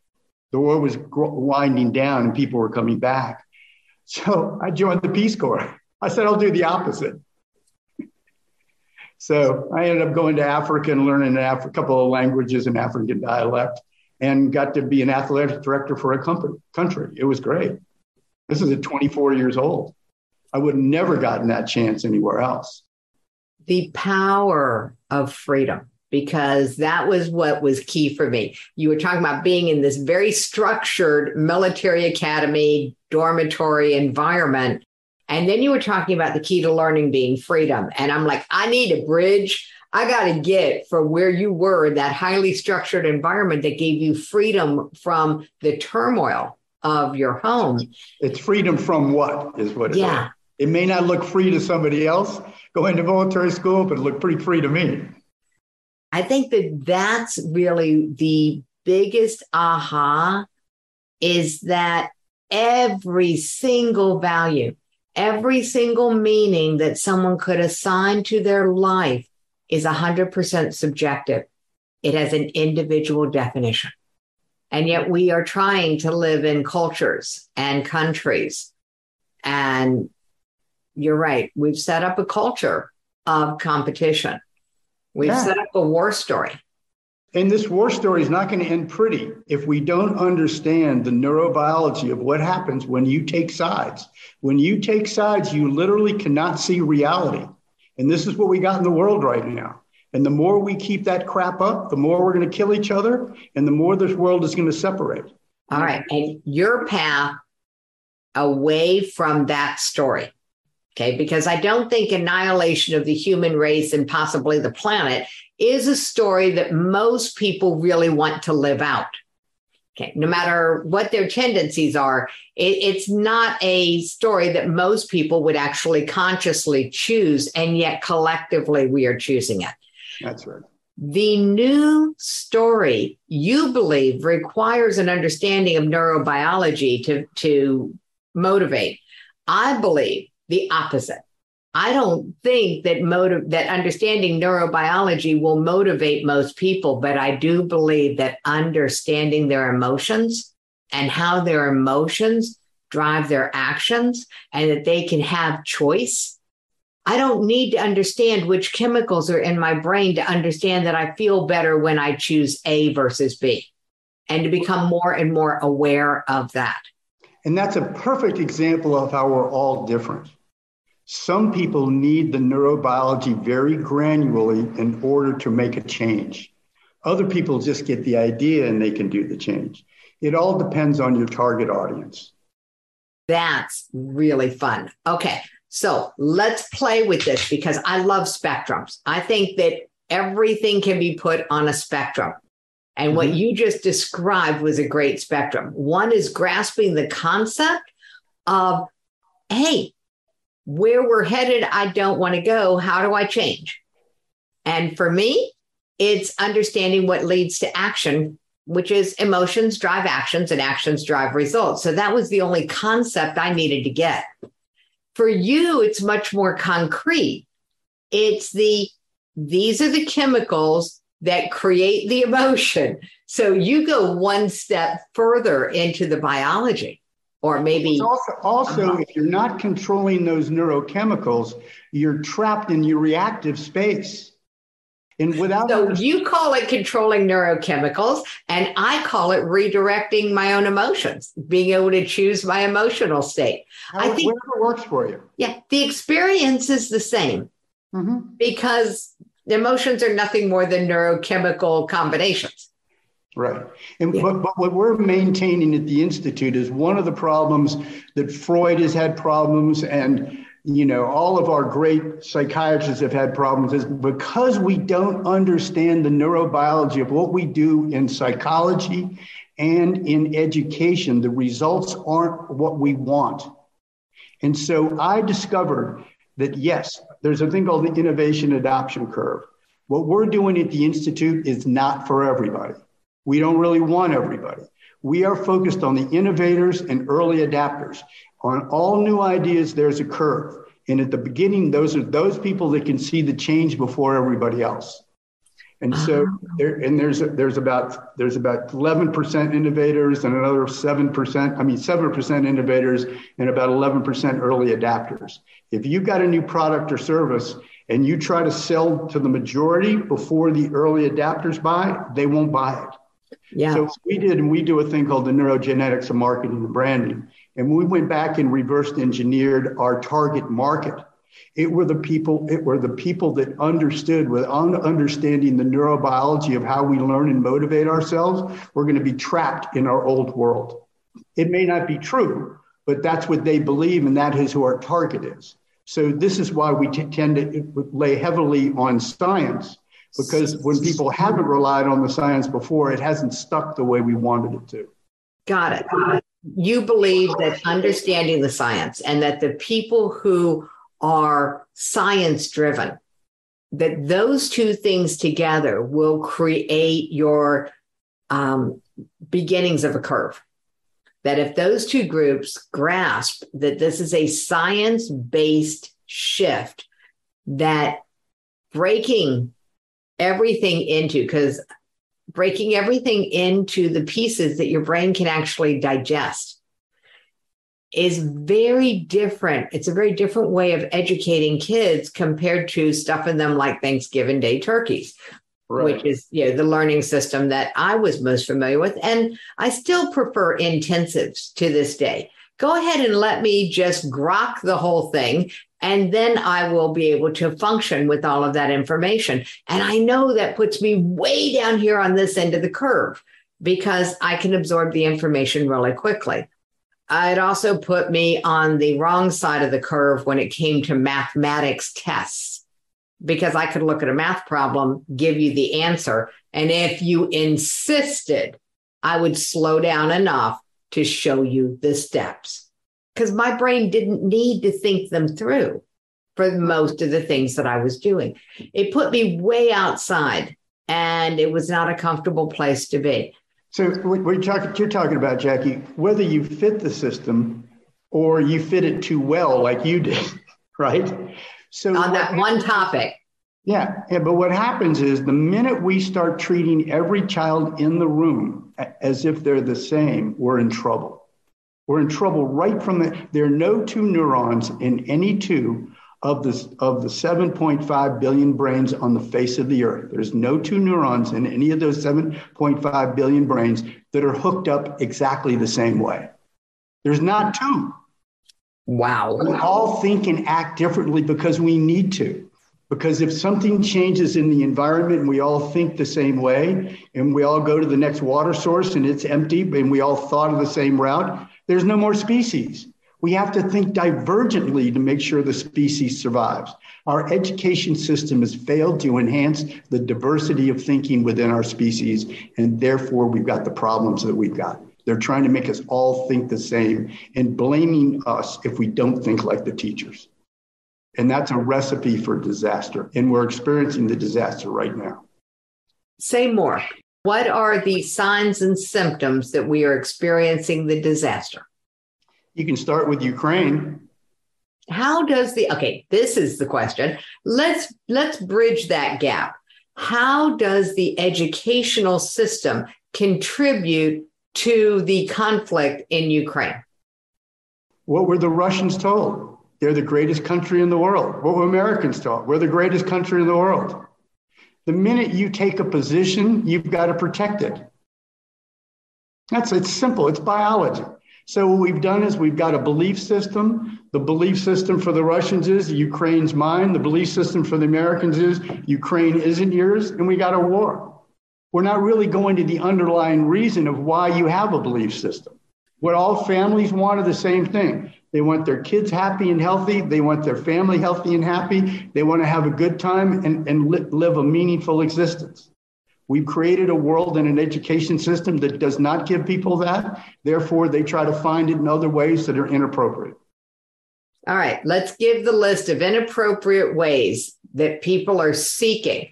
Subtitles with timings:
[0.51, 3.43] The war was winding down and people were coming back.
[4.07, 5.81] So I joined the Peace Corps.
[5.99, 7.15] I said, I'll do the opposite.
[9.17, 13.19] so I ended up going to Africa and learning a couple of languages and African
[13.19, 13.81] dialect
[14.19, 17.13] and got to be an athletic director for a company, country.
[17.17, 17.79] It was great.
[18.47, 19.95] This is at 24 years old.
[20.53, 22.83] I would have never gotten that chance anywhere else.
[23.67, 28.57] The power of freedom because that was what was key for me.
[28.77, 34.85] You were talking about being in this very structured military academy, dormitory environment.
[35.27, 37.89] And then you were talking about the key to learning being freedom.
[37.97, 39.69] And I'm like, I need a bridge.
[39.91, 44.15] I got to get from where you were, that highly structured environment that gave you
[44.15, 47.79] freedom from the turmoil of your home.
[48.21, 50.27] It's freedom from what is what it yeah.
[50.27, 50.31] Is.
[50.59, 52.39] It may not look free to somebody else
[52.75, 55.01] going to military school, but it looked pretty free to me.
[56.11, 60.45] I think that that's really the biggest aha
[61.21, 62.11] is that
[62.51, 64.75] every single value,
[65.15, 69.25] every single meaning that someone could assign to their life
[69.69, 71.43] is 100% subjective.
[72.03, 73.91] It has an individual definition.
[74.69, 78.73] And yet we are trying to live in cultures and countries.
[79.43, 80.09] And
[80.95, 81.51] you're right.
[81.55, 82.91] We've set up a culture
[83.25, 84.39] of competition.
[85.13, 85.43] We've yeah.
[85.43, 86.59] set up a war story.
[87.33, 91.11] And this war story is not going to end pretty if we don't understand the
[91.11, 94.07] neurobiology of what happens when you take sides.
[94.39, 97.45] When you take sides, you literally cannot see reality.
[97.97, 99.81] And this is what we got in the world right now.
[100.13, 102.89] And the more we keep that crap up, the more we're going to kill each
[102.89, 105.25] other and the more this world is going to separate.
[105.69, 106.03] All right.
[106.09, 107.35] And your path
[108.33, 110.31] away from that story
[110.95, 111.17] Okay.
[111.17, 115.27] Because I don't think annihilation of the human race and possibly the planet
[115.57, 119.07] is a story that most people really want to live out.
[119.97, 120.13] Okay.
[120.15, 125.55] No matter what their tendencies are, it, it's not a story that most people would
[125.55, 127.47] actually consciously choose.
[127.47, 129.73] And yet collectively we are choosing it.
[130.21, 130.63] That's right.
[130.97, 137.93] The new story you believe requires an understanding of neurobiology to, to
[138.33, 138.99] motivate.
[139.45, 141.21] I believe the opposite.
[141.73, 147.63] I don't think that motive that understanding neurobiology will motivate most people, but I do
[147.63, 150.53] believe that understanding their emotions
[150.93, 152.57] and how their emotions
[152.89, 156.39] drive their actions and that they can have choice.
[157.05, 161.13] I don't need to understand which chemicals are in my brain to understand that I
[161.15, 163.67] feel better when I choose A versus B
[164.29, 166.81] and to become more and more aware of that.
[167.43, 170.29] And that's a perfect example of how we're all different.
[171.05, 176.51] Some people need the neurobiology very granularly in order to make a change.
[177.03, 179.85] Other people just get the idea and they can do the change.
[180.21, 182.33] It all depends on your target audience.
[183.27, 184.91] That's really fun.
[185.05, 185.41] Okay.
[185.69, 188.99] So let's play with this because I love spectrums.
[189.05, 189.73] I think that
[190.09, 192.33] everything can be put on a spectrum.
[192.95, 193.17] And mm-hmm.
[193.17, 195.71] what you just described was a great spectrum.
[195.73, 197.91] One is grasping the concept
[198.47, 198.87] of,
[199.49, 199.93] hey,
[200.65, 202.77] where we're headed, I don't want to go.
[202.77, 203.81] How do I change?
[204.65, 205.51] And for me,
[205.99, 211.83] it's understanding what leads to action, which is emotions drive actions and actions drive results.
[211.83, 214.25] So that was the only concept I needed to get.
[215.13, 217.47] For you, it's much more concrete.
[218.11, 218.89] It's the,
[219.35, 222.99] these are the chemicals that create the emotion.
[223.27, 227.01] So you go one step further into the biology
[227.45, 228.97] or maybe also, also uh-huh.
[228.97, 234.31] if you're not controlling those neurochemicals you're trapped in your reactive space.
[235.17, 240.65] And without so you call it controlling neurochemicals and i call it redirecting my own
[240.65, 243.63] emotions being able to choose my emotional state.
[243.93, 245.21] I think whatever works for you.
[245.37, 247.49] Yeah the experience is the same.
[247.93, 248.35] Mm-hmm.
[248.37, 252.64] because emotions are nothing more than neurochemical combinations
[253.35, 253.65] Right.
[253.99, 254.21] And yeah.
[254.21, 257.75] but, but what we're maintaining at the Institute is one of the problems
[258.15, 263.35] that Freud has had problems and you know all of our great psychiatrists have had
[263.35, 269.19] problems is because we don't understand the neurobiology of what we do in psychology
[269.59, 273.43] and in education the results aren't what we want
[274.41, 276.03] and so i discovered
[276.37, 279.43] that yes there's a thing called the innovation adoption curve
[279.85, 282.73] what we're doing at the institute is not for everybody
[283.25, 284.63] we don't really want everybody.
[285.01, 288.01] We are focused on the innovators and early adapters.
[288.41, 290.65] On all new ideas, there's a curve.
[290.87, 294.61] And at the beginning, those are those people that can see the change before everybody
[294.61, 295.03] else.
[295.81, 296.37] And so uh-huh.
[296.57, 302.47] there, and there's there's about there's about 11% innovators and another 7%, I mean 7%
[302.47, 303.05] innovators
[303.37, 305.39] and about 11% early adapters.
[305.71, 307.55] If you've got a new product or service
[307.89, 312.51] and you try to sell to the majority before the early adapters buy, they won't
[312.51, 312.95] buy it.
[313.55, 313.73] Yeah.
[313.73, 317.27] So we did, and we do a thing called the neurogenetics of marketing and branding.
[317.55, 320.93] And we went back and reversed engineered our target market.
[321.55, 326.63] It were the people, it were the people that understood with understanding the neurobiology of
[326.63, 330.81] how we learn and motivate ourselves, we're going to be trapped in our old world.
[331.37, 334.77] It may not be true, but that's what they believe, and that is who our
[334.79, 335.55] target is.
[335.85, 339.77] So this is why we t- tend to uh, lay heavily on science,
[340.17, 344.15] because when people haven't relied on the science before, it hasn't stuck the way we
[344.15, 344.87] wanted it to.
[345.45, 346.23] Got it.
[346.55, 350.69] You believe that understanding the science and that the people who
[351.01, 352.97] are science driven,
[353.73, 357.71] that those two things together will create your
[358.29, 358.81] um,
[359.29, 360.41] beginnings of a curve.
[361.23, 366.87] That if those two groups grasp that this is a science based shift,
[367.47, 368.03] that
[368.71, 369.54] breaking
[370.19, 371.63] everything into, because
[372.31, 376.59] breaking everything into the pieces that your brain can actually digest
[377.93, 379.69] is very different.
[379.71, 384.59] It's a very different way of educating kids compared to stuffing them like Thanksgiving Day
[384.59, 385.15] turkeys,
[385.69, 385.85] right.
[385.85, 389.69] which is you know the learning system that I was most familiar with, and I
[389.69, 392.31] still prefer intensives to this day.
[392.57, 395.51] Go ahead and let me just grok the whole thing,
[395.85, 399.45] and then I will be able to function with all of that information.
[399.67, 403.23] And I know that puts me way down here on this end of the curve
[403.61, 406.49] because I can absorb the information really quickly.
[407.11, 410.95] It also put me on the wrong side of the curve when it came to
[410.95, 412.65] mathematics tests
[413.23, 416.31] because I could look at a math problem, give you the answer.
[416.51, 418.57] And if you insisted,
[419.03, 420.59] I would slow down enough
[420.91, 422.64] to show you the steps
[423.15, 425.81] because my brain didn't need to think them through
[426.35, 428.35] for most of the things that I was doing.
[428.73, 430.55] It put me way outside
[430.87, 433.33] and it was not a comfortable place to be.
[433.71, 437.67] So what you're talking, you're talking about, Jackie, whether you fit the system
[438.11, 440.25] or you fit it too well, like you did,
[440.79, 441.13] right?
[441.71, 443.15] So on that one topic.
[443.63, 448.07] Yeah, yeah, but what happens is the minute we start treating every child in the
[448.07, 451.24] room as if they're the same, we're in trouble.
[451.87, 453.27] We're in trouble right from the.
[453.31, 455.91] There are no two neurons in any two
[456.25, 460.09] of the, of the 7.5 billion brains on the face of the earth.
[460.11, 465.01] There's no two neurons in any of those 7.5 billion brains that are hooked up
[465.01, 466.29] exactly the same way.
[467.03, 467.93] There's not two.
[468.87, 469.37] Wow.
[469.39, 472.49] We all think and act differently because we need to.
[472.89, 477.33] Because if something changes in the environment and we all think the same way, and
[477.33, 480.53] we all go to the next water source and it's empty, and we all thought
[480.53, 482.87] of the same route, there's no more species.
[483.21, 486.71] We have to think divergently to make sure the species survives.
[487.07, 492.25] Our education system has failed to enhance the diversity of thinking within our species,
[492.57, 494.81] and therefore we've got the problems that we've got.
[495.05, 499.23] They're trying to make us all think the same and blaming us if we don't
[499.23, 500.27] think like the teachers.
[501.17, 503.09] And that's a recipe for disaster.
[503.15, 505.23] And we're experiencing the disaster right now.
[506.19, 506.83] Say more.
[507.25, 511.65] What are the signs and symptoms that we are experiencing the disaster?
[512.53, 514.09] You can start with Ukraine.
[514.91, 517.17] How does the okay, this is the question.
[517.43, 519.55] Let's let's bridge that gap.
[519.95, 524.27] How does the educational system contribute
[524.65, 526.83] to the conflict in Ukraine?
[528.05, 529.57] What were the Russians told?
[529.79, 531.43] They're the greatest country in the world.
[531.43, 532.45] What were Americans told?
[532.45, 534.05] We're the greatest country in the world.
[534.85, 537.81] The minute you take a position, you've got to protect it.
[539.51, 541.03] That's it's simple, it's biology.
[541.47, 543.99] So what we've done is we've got a belief system.
[544.11, 546.91] The belief system for the Russians is Ukraine's mine.
[546.91, 551.21] The belief system for the Americans is Ukraine isn't yours, and we got a war.
[551.71, 555.59] We're not really going to the underlying reason of why you have a belief system.
[555.99, 558.11] What all families want are the same thing.
[558.35, 560.01] They want their kids happy and healthy.
[560.01, 562.11] They want their family healthy and happy.
[562.13, 565.69] They want to have a good time and, and li- live a meaningful existence.
[566.27, 570.21] We've created a world and an education system that does not give people that.
[570.43, 573.37] Therefore, they try to find it in other ways that are inappropriate.
[574.45, 579.29] All right, let's give the list of inappropriate ways that people are seeking.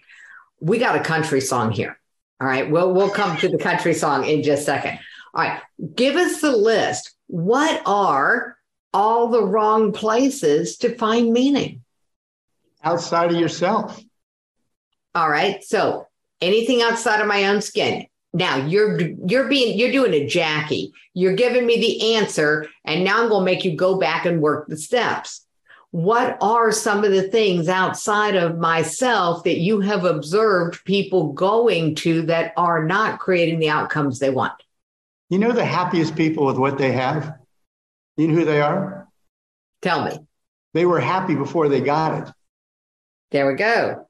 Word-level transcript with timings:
We 0.61 0.77
got 0.77 0.95
a 0.95 1.03
country 1.03 1.41
song 1.41 1.73
here. 1.73 1.99
All 2.39 2.47
right, 2.47 2.71
we'll 2.71 2.93
we'll 2.93 3.09
come 3.09 3.35
to 3.39 3.49
the 3.49 3.57
country 3.57 3.95
song 3.95 4.23
in 4.23 4.43
just 4.43 4.61
a 4.61 4.65
second. 4.65 4.99
All 5.33 5.43
right, 5.43 5.61
give 5.93 6.15
us 6.15 6.39
the 6.39 6.55
list. 6.55 7.13
What 7.27 7.81
are 7.85 8.52
all 8.93 9.27
the 9.27 9.43
wrong 9.43 9.91
places 9.91 10.77
to 10.77 10.95
find 10.95 11.31
meaning? 11.31 11.81
Outside 12.83 13.31
of 13.31 13.39
yourself. 13.39 14.01
All 15.15 15.29
right, 15.29 15.63
so 15.63 16.07
anything 16.41 16.81
outside 16.81 17.21
of 17.21 17.27
my 17.27 17.45
own 17.45 17.61
skin. 17.61 18.07
Now 18.33 18.57
you're 18.57 18.99
you're 18.99 19.47
being 19.47 19.77
you're 19.77 19.91
doing 19.91 20.13
a 20.13 20.27
Jackie. 20.27 20.91
You're 21.13 21.35
giving 21.35 21.65
me 21.67 21.79
the 21.79 22.15
answer, 22.15 22.67
and 22.83 23.03
now 23.03 23.21
I'm 23.21 23.29
going 23.29 23.41
to 23.41 23.45
make 23.45 23.63
you 23.63 23.75
go 23.75 23.99
back 23.99 24.25
and 24.25 24.41
work 24.41 24.67
the 24.67 24.77
steps. 24.77 25.45
What 25.91 26.39
are 26.41 26.71
some 26.71 27.03
of 27.03 27.11
the 27.11 27.21
things 27.21 27.69
outside 27.69 28.35
of 28.35 28.57
myself 28.57 29.43
that 29.43 29.59
you 29.59 29.81
have 29.81 30.05
observed 30.05 30.83
people 30.85 31.33
going 31.33 31.93
to 31.97 32.23
that 32.23 32.53
are 32.57 32.83
not 32.83 33.19
creating 33.19 33.59
the 33.59 33.69
outcomes 33.69 34.17
they 34.17 34.31
want? 34.31 34.53
You 35.29 35.37
know 35.37 35.51
the 35.51 35.63
happiest 35.63 36.15
people 36.15 36.47
with 36.47 36.57
what 36.57 36.79
they 36.79 36.91
have? 36.93 37.35
You 38.17 38.27
know 38.27 38.35
who 38.35 38.45
they 38.45 38.61
are? 38.61 39.07
Tell 39.81 40.05
me. 40.05 40.19
They 40.73 40.85
were 40.85 40.99
happy 40.99 41.35
before 41.35 41.69
they 41.69 41.81
got 41.81 42.27
it. 42.27 42.33
There 43.31 43.47
we 43.47 43.55
go. 43.55 44.07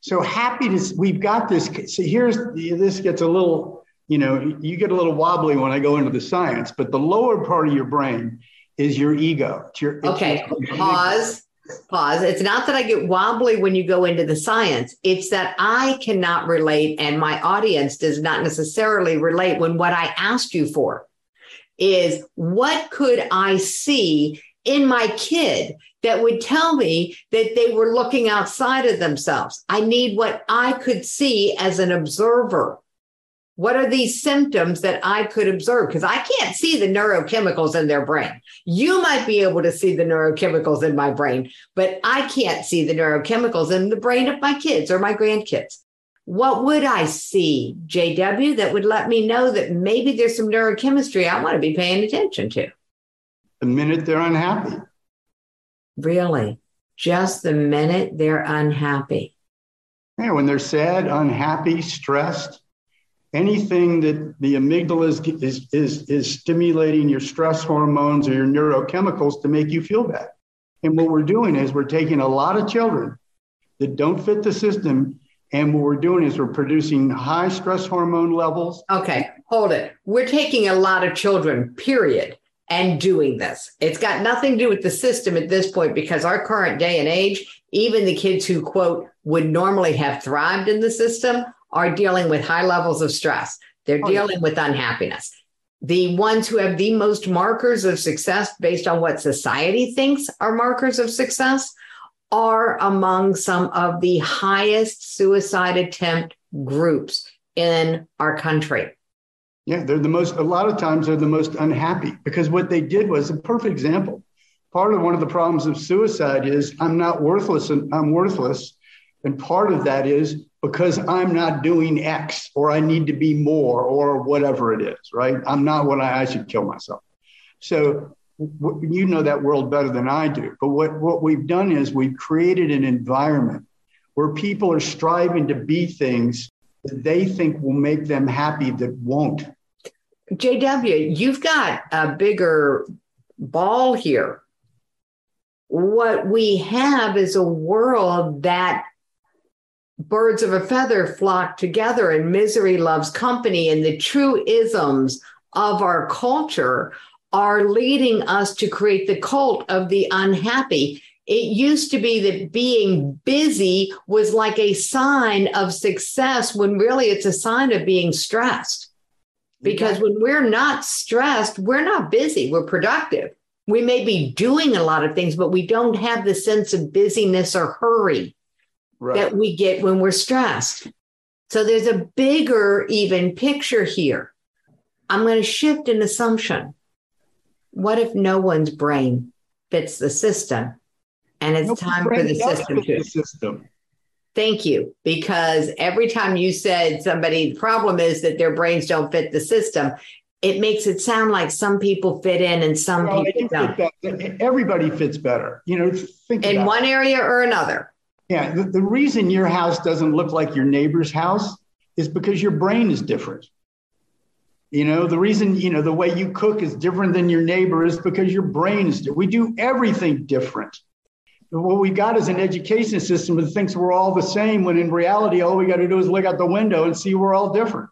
So 0.00 0.20
happy 0.20 0.66
happiness, 0.66 0.92
we've 0.96 1.20
got 1.20 1.48
this. 1.48 1.66
So 1.94 2.02
here's 2.02 2.36
this 2.54 3.00
gets 3.00 3.22
a 3.22 3.26
little, 3.26 3.84
you 4.08 4.18
know, 4.18 4.56
you 4.60 4.76
get 4.76 4.92
a 4.92 4.94
little 4.94 5.14
wobbly 5.14 5.56
when 5.56 5.72
I 5.72 5.78
go 5.78 5.96
into 5.96 6.10
the 6.10 6.20
science, 6.20 6.70
but 6.70 6.90
the 6.92 6.98
lower 6.98 7.44
part 7.44 7.66
of 7.66 7.74
your 7.74 7.84
brain 7.86 8.40
is 8.76 8.98
your 8.98 9.14
ego. 9.14 9.64
It's 9.70 9.80
your, 9.80 9.98
it's 9.98 10.06
Okay, 10.06 10.46
your- 10.60 10.76
pause. 10.76 11.42
Pause. 11.88 12.22
It's 12.22 12.42
not 12.42 12.66
that 12.68 12.76
I 12.76 12.84
get 12.84 13.08
wobbly 13.08 13.56
when 13.56 13.74
you 13.74 13.84
go 13.84 14.04
into 14.04 14.24
the 14.24 14.36
science. 14.36 14.94
It's 15.02 15.30
that 15.30 15.56
I 15.58 15.98
cannot 16.00 16.46
relate 16.46 17.00
and 17.00 17.18
my 17.18 17.40
audience 17.40 17.96
does 17.96 18.22
not 18.22 18.44
necessarily 18.44 19.16
relate 19.16 19.58
when 19.58 19.76
what 19.76 19.92
I 19.92 20.14
asked 20.16 20.54
you 20.54 20.68
for 20.72 21.06
is 21.78 22.24
what 22.34 22.90
could 22.90 23.26
I 23.30 23.56
see 23.56 24.42
in 24.64 24.86
my 24.86 25.08
kid 25.16 25.76
that 26.02 26.22
would 26.22 26.40
tell 26.40 26.76
me 26.76 27.16
that 27.32 27.54
they 27.54 27.72
were 27.72 27.94
looking 27.94 28.28
outside 28.28 28.86
of 28.86 28.98
themselves? 28.98 29.64
I 29.68 29.80
need 29.80 30.16
what 30.16 30.44
I 30.48 30.72
could 30.72 31.04
see 31.04 31.56
as 31.58 31.78
an 31.78 31.92
observer. 31.92 32.78
What 33.56 33.76
are 33.76 33.88
these 33.88 34.20
symptoms 34.20 34.82
that 34.82 35.00
I 35.02 35.24
could 35.24 35.48
observe? 35.48 35.88
Because 35.88 36.04
I 36.04 36.18
can't 36.18 36.54
see 36.54 36.78
the 36.78 36.88
neurochemicals 36.88 37.74
in 37.74 37.88
their 37.88 38.04
brain. 38.04 38.40
You 38.66 39.00
might 39.00 39.26
be 39.26 39.40
able 39.40 39.62
to 39.62 39.72
see 39.72 39.96
the 39.96 40.04
neurochemicals 40.04 40.82
in 40.82 40.94
my 40.94 41.10
brain, 41.10 41.50
but 41.74 41.98
I 42.04 42.28
can't 42.28 42.66
see 42.66 42.84
the 42.84 42.94
neurochemicals 42.94 43.72
in 43.72 43.88
the 43.88 43.96
brain 43.96 44.28
of 44.28 44.42
my 44.42 44.58
kids 44.58 44.90
or 44.90 44.98
my 44.98 45.14
grandkids. 45.14 45.78
What 46.26 46.64
would 46.64 46.84
I 46.84 47.06
see, 47.06 47.76
JW, 47.86 48.56
that 48.56 48.72
would 48.72 48.84
let 48.84 49.08
me 49.08 49.26
know 49.26 49.50
that 49.50 49.72
maybe 49.72 50.16
there's 50.16 50.36
some 50.36 50.48
neurochemistry 50.48 51.28
I 51.28 51.42
want 51.42 51.54
to 51.54 51.60
be 51.60 51.74
paying 51.74 52.04
attention 52.04 52.50
to? 52.50 52.70
the 53.60 53.66
minute 53.66 54.04
they're 54.04 54.20
unhappy. 54.20 54.76
Really? 55.96 56.58
Just 56.96 57.42
the 57.42 57.52
minute 57.52 58.16
they're 58.16 58.42
unhappy. 58.42 59.36
Yeah, 60.18 60.32
when 60.32 60.46
they're 60.46 60.58
sad, 60.58 61.06
unhappy, 61.06 61.82
stressed, 61.82 62.60
anything 63.34 64.00
that 64.00 64.34
the 64.40 64.54
amygdala 64.54 65.08
is, 65.08 65.20
is, 65.42 65.68
is, 65.72 66.02
is 66.08 66.40
stimulating 66.40 67.08
your 67.08 67.20
stress 67.20 67.62
hormones 67.62 68.28
or 68.28 68.34
your 68.34 68.46
neurochemicals 68.46 69.42
to 69.42 69.48
make 69.48 69.68
you 69.68 69.82
feel 69.82 70.04
bad. 70.04 70.28
And 70.82 70.96
what 70.96 71.10
we're 71.10 71.22
doing 71.22 71.56
is 71.56 71.72
we're 71.72 71.84
taking 71.84 72.20
a 72.20 72.28
lot 72.28 72.56
of 72.58 72.68
children 72.68 73.18
that 73.78 73.96
don't 73.96 74.18
fit 74.18 74.42
the 74.42 74.52
system, 74.52 75.20
and 75.52 75.72
what 75.74 75.82
we're 75.82 75.96
doing 75.96 76.24
is 76.24 76.38
we're 76.38 76.46
producing 76.48 77.08
high 77.10 77.48
stress 77.48 77.86
hormone 77.86 78.32
levels. 78.32 78.82
Okay, 78.90 79.30
hold 79.46 79.72
it. 79.72 79.92
We're 80.04 80.26
taking 80.26 80.68
a 80.68 80.74
lot 80.74 81.06
of 81.06 81.14
children, 81.14 81.74
period, 81.76 82.36
and 82.68 83.00
doing 83.00 83.38
this. 83.38 83.70
It's 83.80 83.98
got 83.98 84.22
nothing 84.22 84.52
to 84.52 84.64
do 84.64 84.68
with 84.68 84.82
the 84.82 84.90
system 84.90 85.36
at 85.36 85.48
this 85.48 85.70
point 85.70 85.94
because 85.94 86.24
our 86.24 86.44
current 86.44 86.78
day 86.80 86.98
and 86.98 87.08
age, 87.08 87.62
even 87.72 88.04
the 88.04 88.16
kids 88.16 88.44
who, 88.44 88.60
quote, 88.62 89.08
would 89.24 89.48
normally 89.48 89.96
have 89.96 90.22
thrived 90.22 90.68
in 90.68 90.80
the 90.80 90.90
system 90.90 91.44
are 91.72 91.94
dealing 91.94 92.28
with 92.28 92.44
high 92.44 92.64
levels 92.64 93.02
of 93.02 93.12
stress. 93.12 93.58
They're 93.84 94.00
Oh, 94.02 94.08
yeah. 94.08 94.22
dealing 94.22 94.40
with 94.40 94.58
unhappiness. 94.58 95.30
The 95.82 96.16
ones 96.16 96.48
who 96.48 96.56
have 96.56 96.76
the 96.78 96.94
most 96.94 97.28
markers 97.28 97.84
of 97.84 97.98
success 98.00 98.50
based 98.58 98.88
on 98.88 99.00
what 99.00 99.20
society 99.20 99.92
thinks 99.94 100.26
are 100.40 100.54
markers 100.54 100.98
of 100.98 101.10
success 101.10 101.72
are 102.36 102.76
among 102.82 103.34
some 103.34 103.68
of 103.68 104.02
the 104.02 104.18
highest 104.18 105.16
suicide 105.16 105.78
attempt 105.78 106.36
groups 106.64 107.26
in 107.54 108.06
our 108.20 108.36
country. 108.36 108.92
Yeah, 109.64 109.84
they're 109.84 109.98
the 109.98 110.10
most, 110.10 110.36
a 110.36 110.42
lot 110.42 110.68
of 110.68 110.76
times 110.76 111.06
they're 111.06 111.16
the 111.16 111.26
most 111.26 111.54
unhappy 111.54 112.12
because 112.24 112.50
what 112.50 112.68
they 112.68 112.82
did 112.82 113.08
was 113.08 113.30
a 113.30 113.38
perfect 113.38 113.72
example. 113.72 114.22
Part 114.70 114.92
of 114.92 115.00
one 115.00 115.14
of 115.14 115.20
the 115.20 115.26
problems 115.26 115.64
of 115.64 115.78
suicide 115.78 116.46
is 116.46 116.74
I'm 116.78 116.98
not 116.98 117.22
worthless 117.22 117.70
and 117.70 117.92
I'm 117.94 118.12
worthless. 118.12 118.76
And 119.24 119.38
part 119.38 119.72
of 119.72 119.84
that 119.84 120.06
is 120.06 120.44
because 120.60 120.98
I'm 120.98 121.32
not 121.32 121.62
doing 121.62 122.04
X 122.04 122.50
or 122.54 122.70
I 122.70 122.80
need 122.80 123.06
to 123.06 123.14
be 123.14 123.32
more 123.32 123.82
or 123.82 124.20
whatever 124.20 124.74
it 124.74 124.82
is, 124.82 125.10
right? 125.14 125.36
I'm 125.46 125.64
not 125.64 125.86
what 125.86 126.02
I, 126.02 126.20
I 126.20 126.24
should 126.26 126.48
kill 126.48 126.64
myself. 126.64 127.00
So 127.60 128.14
you 128.38 129.06
know 129.06 129.22
that 129.22 129.42
world 129.42 129.70
better 129.70 129.88
than 129.88 130.08
I 130.08 130.28
do. 130.28 130.56
But 130.60 130.68
what, 130.68 131.00
what 131.00 131.22
we've 131.22 131.46
done 131.46 131.72
is 131.72 131.92
we've 131.92 132.16
created 132.16 132.70
an 132.70 132.84
environment 132.84 133.66
where 134.14 134.32
people 134.32 134.72
are 134.72 134.80
striving 134.80 135.48
to 135.48 135.54
be 135.54 135.86
things 135.86 136.50
that 136.84 137.02
they 137.02 137.26
think 137.26 137.60
will 137.60 137.72
make 137.72 138.06
them 138.06 138.26
happy 138.26 138.70
that 138.70 138.94
won't. 138.98 139.46
JW, 140.32 141.16
you've 141.16 141.40
got 141.40 141.82
a 141.92 142.12
bigger 142.12 142.86
ball 143.38 143.94
here. 143.94 144.42
What 145.68 146.26
we 146.26 146.58
have 146.58 147.16
is 147.16 147.36
a 147.36 147.42
world 147.42 148.42
that 148.42 148.84
birds 149.98 150.42
of 150.42 150.52
a 150.52 150.60
feather 150.60 151.06
flock 151.06 151.56
together 151.56 152.10
and 152.10 152.30
misery 152.30 152.76
loves 152.76 153.10
company 153.10 153.70
and 153.70 153.84
the 153.84 153.96
true 153.96 154.42
isms 154.46 155.22
of 155.54 155.82
our 155.82 156.06
culture 156.08 156.92
are 157.36 157.68
leading 157.68 158.22
us 158.22 158.54
to 158.54 158.66
create 158.66 159.06
the 159.06 159.20
cult 159.20 159.68
of 159.68 159.90
the 159.90 160.08
unhappy. 160.10 161.02
It 161.26 161.52
used 161.54 161.90
to 161.90 161.98
be 161.98 162.18
that 162.20 162.50
being 162.50 163.20
busy 163.26 163.92
was 164.06 164.32
like 164.32 164.58
a 164.58 164.72
sign 164.72 165.48
of 165.54 165.74
success 165.74 166.54
when 166.54 166.78
really 166.78 167.06
it's 167.06 167.26
a 167.26 167.34
sign 167.34 167.72
of 167.72 167.84
being 167.84 168.14
stressed. 168.14 168.88
Because 169.60 170.00
when 170.00 170.18
we're 170.18 170.48
not 170.48 170.82
stressed, 170.82 171.58
we're 171.58 171.84
not 171.84 172.10
busy, 172.10 172.50
we're 172.50 172.64
productive. 172.64 173.34
We 173.66 173.82
may 173.82 174.02
be 174.02 174.32
doing 174.32 174.74
a 174.74 174.82
lot 174.82 175.04
of 175.04 175.14
things, 175.14 175.36
but 175.36 175.50
we 175.50 175.66
don't 175.66 175.96
have 175.96 176.24
the 176.24 176.34
sense 176.34 176.72
of 176.72 176.90
busyness 176.90 177.54
or 177.54 177.72
hurry 177.72 178.34
Right. 178.98 179.16
that 179.16 179.36
we 179.36 179.56
get 179.56 179.82
when 179.82 180.00
we're 180.00 180.10
stressed. 180.10 180.86
So 181.50 181.64
there's 181.64 181.86
a 181.86 182.06
bigger, 182.16 182.86
even 182.88 183.34
picture 183.34 183.84
here. 183.84 184.32
I'm 185.10 185.24
going 185.24 185.36
to 185.36 185.42
shift 185.42 185.90
an 185.90 186.00
assumption. 186.00 186.72
What 187.76 187.98
if 187.98 188.14
no 188.14 188.38
one's 188.40 188.70
brain 188.70 189.34
fits 189.70 189.98
the 189.98 190.08
system? 190.08 190.80
And 191.42 191.54
it's 191.58 191.68
Nobody's 191.68 191.80
time 191.92 192.04
for 192.04 192.22
the 192.22 192.34
system 192.34 192.82
to. 192.82 192.96
the 192.98 193.04
system. 193.04 193.68
Thank 194.34 194.64
you. 194.64 194.96
Because 195.04 195.70
every 195.76 196.08
time 196.08 196.38
you 196.38 196.54
said 196.54 197.02
somebody, 197.02 197.52
the 197.52 197.58
problem 197.58 198.00
is 198.00 198.22
that 198.22 198.38
their 198.38 198.54
brains 198.54 198.86
don't 198.86 199.12
fit 199.12 199.30
the 199.30 199.40
system, 199.40 199.92
it 200.40 200.58
makes 200.58 200.86
it 200.86 201.02
sound 201.02 201.30
like 201.32 201.50
some 201.50 201.78
people 201.78 202.22
fit 202.22 202.40
in 202.40 202.62
and 202.62 202.78
some 202.78 203.06
Well, 203.08 203.24
people 203.24 203.42
do 203.48 203.48
don't. 203.48 203.76
fit. 204.02 204.40
Everybody 204.40 204.88
fits 204.88 205.18
better. 205.18 205.62
You 205.66 205.78
know, 205.78 205.90
think 206.28 206.46
In 206.46 206.64
one 206.64 206.84
it. 206.84 206.88
area 206.88 207.18
or 207.22 207.42
another. 207.42 207.92
Yeah, 208.30 208.54
the, 208.54 208.64
the 208.64 208.82
reason 208.82 209.28
your 209.28 209.46
house 209.48 209.78
doesn't 209.80 210.14
look 210.14 210.32
like 210.32 210.54
your 210.54 210.64
neighbor's 210.64 211.12
house 211.12 211.54
is 211.98 212.08
because 212.08 212.40
your 212.42 212.52
brain 212.52 212.90
is 212.90 213.02
different. 213.02 213.46
You 214.70 214.84
know, 214.84 215.06
the 215.06 215.18
reason, 215.18 215.56
you 215.56 215.70
know, 215.70 215.80
the 215.80 215.92
way 215.92 216.12
you 216.16 216.32
cook 216.32 216.60
is 216.60 216.74
different 216.74 217.12
than 217.12 217.28
your 217.28 217.42
neighbor 217.42 217.84
is 217.84 217.98
because 217.98 218.32
your 218.32 218.42
brain 218.42 218.88
is 218.88 218.98
different. 219.00 219.16
We 219.18 219.26
do 219.28 219.54
everything 219.58 220.26
different. 220.26 220.76
What 221.50 221.78
we 221.78 221.90
got 221.90 222.16
is 222.16 222.26
an 222.28 222.40
education 222.40 222.98
system 222.98 223.36
that 223.36 223.46
thinks 223.52 223.76
we're 223.76 223.92
all 223.92 224.12
the 224.12 224.22
same, 224.22 224.64
when 224.64 224.76
in 224.76 224.90
reality, 224.90 225.40
all 225.40 225.56
we 225.56 225.66
got 225.66 225.76
to 225.76 225.86
do 225.88 225.98
is 225.98 226.08
look 226.08 226.24
out 226.24 226.38
the 226.38 226.46
window 226.46 226.84
and 226.84 226.96
see 226.98 227.14
we're 227.14 227.34
all 227.34 227.52
different. 227.52 227.88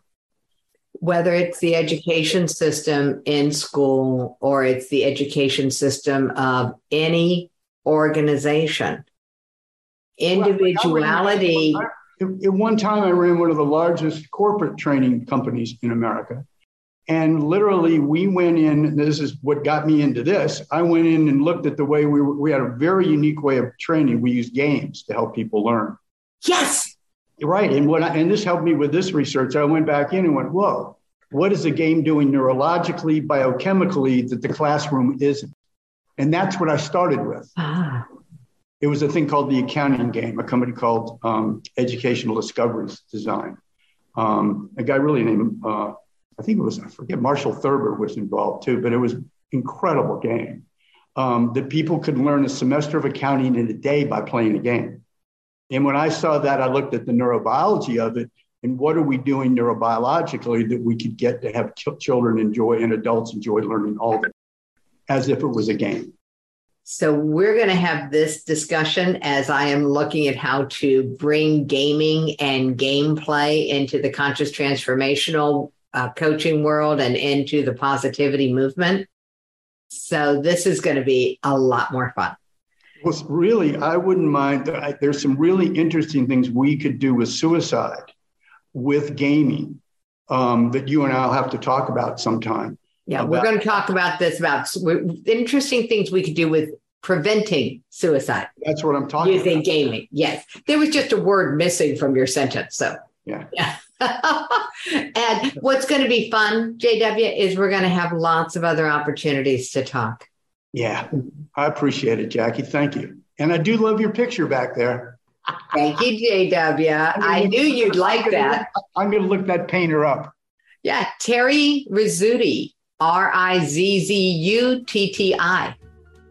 whether 1.01 1.35
it's 1.35 1.59
the 1.61 1.77
education 1.77 2.49
system 2.49 3.21
in 3.27 3.53
school 3.53 4.39
or 4.41 4.65
it's 4.65 4.89
the 4.89 5.05
education 5.05 5.71
system 5.71 6.31
of 6.31 6.75
any 6.91 7.51
organization. 7.85 9.05
Individuality, 10.17 11.75
At 12.21 12.29
at 12.45 12.53
one 12.53 12.77
time, 12.77 13.03
I 13.03 13.11
ran 13.11 13.39
one 13.39 13.51
of 13.51 13.57
the 13.57 13.65
largest 13.65 14.31
corporate 14.31 14.79
training 14.79 15.27
companies 15.27 15.77
in 15.83 15.91
America. 15.91 16.47
And 17.07 17.45
literally, 17.45 17.99
we 17.99 18.29
went 18.29 18.59
in, 18.59 18.87
and 18.87 18.99
this 18.99 19.21
is 19.21 19.37
what 19.43 19.63
got 19.63 19.87
me 19.87 20.01
into 20.01 20.23
this. 20.23 20.63
I 20.71 20.81
went 20.81 21.07
in 21.07 21.29
and 21.29 21.43
looked 21.43 21.67
at 21.67 21.77
the 21.77 21.85
way 21.85 22.07
we, 22.07 22.21
were, 22.23 22.35
we 22.35 22.51
had 22.51 22.63
a 22.63 22.71
very 22.71 23.07
unique 23.07 23.43
way 23.43 23.59
of 23.59 23.77
training. 23.79 24.23
We 24.23 24.31
used 24.31 24.55
games 24.55 25.03
to 25.05 25.13
help 25.13 25.35
people 25.35 25.63
learn. 25.65 25.97
yes, 26.47 26.97
Right. 27.43 27.73
And 27.73 27.89
what 27.89 28.03
I, 28.03 28.17
and 28.17 28.31
this 28.31 28.45
helped 28.45 28.63
me 28.63 28.75
with 28.75 28.93
this 28.93 29.13
research. 29.13 29.57
I 29.57 29.65
went 29.65 29.87
back 29.87 30.13
in 30.13 30.25
and 30.25 30.35
went, 30.37 30.53
whoa, 30.53 30.97
what 31.31 31.53
is 31.53 31.65
the 31.65 31.71
game 31.71 32.05
doing 32.05 32.31
neurologically, 32.31 33.27
biochemically 33.27 34.29
that 34.29 34.41
the 34.41 34.49
classroom 34.49 35.19
isn't? 35.21 35.53
And 36.17 36.33
that's 36.33 36.61
what 36.61 36.71
I 36.71 36.77
started 36.77 37.27
with. 37.27 37.51
Ah, 37.57 38.07
It 38.81 38.87
was 38.87 39.03
a 39.03 39.09
thing 39.09 39.27
called 39.27 39.51
the 39.51 39.59
accounting 39.59 40.11
game, 40.13 40.39
a 40.39 40.45
company 40.45 40.73
called 40.73 41.19
um, 41.25 41.63
Educational 41.77 42.37
Discoveries 42.41 43.01
Design. 43.11 43.59
Um, 44.17 44.71
a 44.79 44.85
guy 44.85 44.95
really 44.97 45.25
named, 45.25 45.61
uh, 45.67 45.95
I 46.39 46.43
think 46.43 46.59
it 46.59 46.63
was, 46.63 46.79
I 46.81 46.89
forget, 46.89 47.21
Marshall 47.21 47.55
Thurber 47.55 47.95
was 47.95 48.17
involved 48.17 48.65
too, 48.65 48.81
but 48.81 48.93
it 48.93 48.97
was 48.97 49.17
incredible 49.53 50.19
game 50.19 50.67
um, 51.17 51.53
that 51.55 51.71
people 51.71 51.99
could 51.99 52.19
learn 52.19 52.45
a 52.45 52.49
semester 52.49 52.99
of 52.99 53.05
accounting 53.05 53.55
in 53.55 53.69
a 53.69 53.73
day 53.73 54.05
by 54.05 54.21
playing 54.21 54.57
a 54.57 54.61
game. 54.61 55.03
And 55.71 55.85
when 55.85 55.97
I 55.97 56.09
saw 56.09 56.39
that, 56.39 56.61
I 56.61 56.67
looked 56.67 56.95
at 56.95 57.07
the 57.07 57.13
neurobiology 57.13 57.99
of 58.05 58.17
it 58.17 58.31
and 58.63 58.79
what 58.79 58.97
are 58.97 59.03
we 59.03 59.19
doing 59.19 59.55
neurobiologically 59.55 60.69
that 60.71 60.81
we 60.81 60.97
could 60.97 61.17
get 61.17 61.43
to 61.43 61.53
have 61.53 61.75
ch- 61.75 61.89
children 62.01 62.39
enjoy 62.39 62.83
and 62.83 62.93
adults 62.93 63.35
enjoy 63.35 63.59
learning 63.59 63.99
all 63.99 64.17
of 64.17 64.25
it 64.25 64.33
as 65.09 65.29
if 65.29 65.41
it 65.41 65.47
was 65.47 65.69
a 65.69 65.75
game. 65.75 66.15
So 66.83 67.15
we're 67.15 67.57
going 67.57 67.69
to 67.69 67.75
have 67.75 68.11
this 68.11 68.45
discussion 68.45 69.19
as 69.23 69.49
I 69.49 69.67
am 69.67 69.87
looking 69.87 70.29
at 70.29 70.37
how 70.37 70.65
to 70.65 71.15
bring 71.19 71.67
gaming 71.67 72.37
and 72.41 72.77
gameplay 72.77 73.69
into 73.69 74.03
the 74.03 74.11
conscious 74.11 74.53
transformational 74.53 75.73
uh, 75.95 76.13
coaching 76.13 76.63
world 76.63 77.01
and 77.01 77.17
into 77.17 77.65
the 77.65 77.73
positivity 77.73 78.53
movement. 78.53 79.09
So 79.89 80.43
this 80.43 80.67
is 80.67 80.81
going 80.81 80.97
to 80.97 81.05
be 81.05 81.39
a 81.43 81.57
lot 81.57 81.93
more 81.93 82.13
fun. 82.15 82.37
Well, 83.05 83.23
really, 83.29 83.77
I 83.77 83.97
wouldn't 83.97 84.27
mind. 84.27 84.67
There's 85.01 85.23
some 85.23 85.37
really 85.37 85.69
interesting 85.69 86.27
things 86.27 86.51
we 86.51 86.77
could 86.77 86.99
do 86.99 87.15
with 87.15 87.29
suicide, 87.29 88.13
with 88.73 89.15
gaming, 89.15 89.81
um, 90.29 90.71
that 90.73 90.89
you 90.89 91.05
and 91.05 91.13
I'll 91.13 91.33
have 91.33 91.51
to 91.51 91.59
talk 91.59 91.91
about 91.91 92.19
sometime. 92.19 92.79
Yeah, 93.07 93.21
about- 93.21 93.31
we're 93.31 93.43
going 93.43 93.59
to 93.59 93.65
talk 93.65 93.91
about 93.91 94.19
this 94.19 94.41
about 94.41 94.67
interesting 95.27 95.87
things 95.87 96.11
we 96.11 96.23
could 96.23 96.35
do 96.35 96.49
with 96.49 96.71
preventing 97.03 97.83
suicide. 97.91 98.49
That's 98.65 98.83
what 98.83 98.97
I'm 98.97 99.07
talking 99.07 99.35
using 99.35 99.53
about. 99.59 99.65
gaming. 99.65 100.09
Yes, 100.11 100.45
there 100.67 100.79
was 100.79 100.89
just 100.89 101.13
a 101.13 101.19
word 101.19 101.59
missing 101.59 101.97
from 101.97 102.17
your 102.17 102.27
sentence. 102.27 102.77
So 102.77 102.97
yeah. 103.27 103.45
yeah. 103.53 103.77
and 105.17 105.53
what's 105.61 105.87
going 105.87 106.03
to 106.03 106.09
be 106.09 106.31
fun, 106.31 106.79
JW, 106.79 107.39
is 107.39 107.57
we're 107.57 107.71
going 107.71 107.83
to 107.83 107.89
have 107.89 108.13
lots 108.13 108.57
of 108.57 108.65
other 108.65 108.89
opportunities 108.89 109.71
to 109.73 109.85
talk. 109.85 110.29
Yeah, 110.73 111.09
I 111.55 111.67
appreciate 111.67 112.19
it, 112.19 112.27
Jackie. 112.27 112.63
Thank 112.63 112.97
you. 112.97 113.19
And 113.39 113.53
I 113.53 113.59
do 113.59 113.77
love 113.77 114.01
your 114.01 114.11
picture 114.11 114.47
back 114.47 114.75
there. 114.75 115.19
Thank 115.75 116.01
you, 116.01 116.31
JW. 116.31 117.13
I 117.17 117.45
knew 117.45 117.61
you'd 117.61 117.97
like 117.97 118.31
that. 118.31 118.69
I'm 118.97 119.11
going 119.11 119.23
to 119.23 119.29
look 119.29 119.47
that 119.47 119.69
painter 119.69 120.05
up. 120.05 120.33
Yeah, 120.83 121.07
Terry 121.21 121.87
Rizzutti, 121.91 122.73
R 123.01 123.31
I 123.35 123.65
Z 123.65 124.05
Z 124.05 124.15
U 124.15 124.85
T 124.85 125.13
T 125.13 125.35
I. 125.39 125.75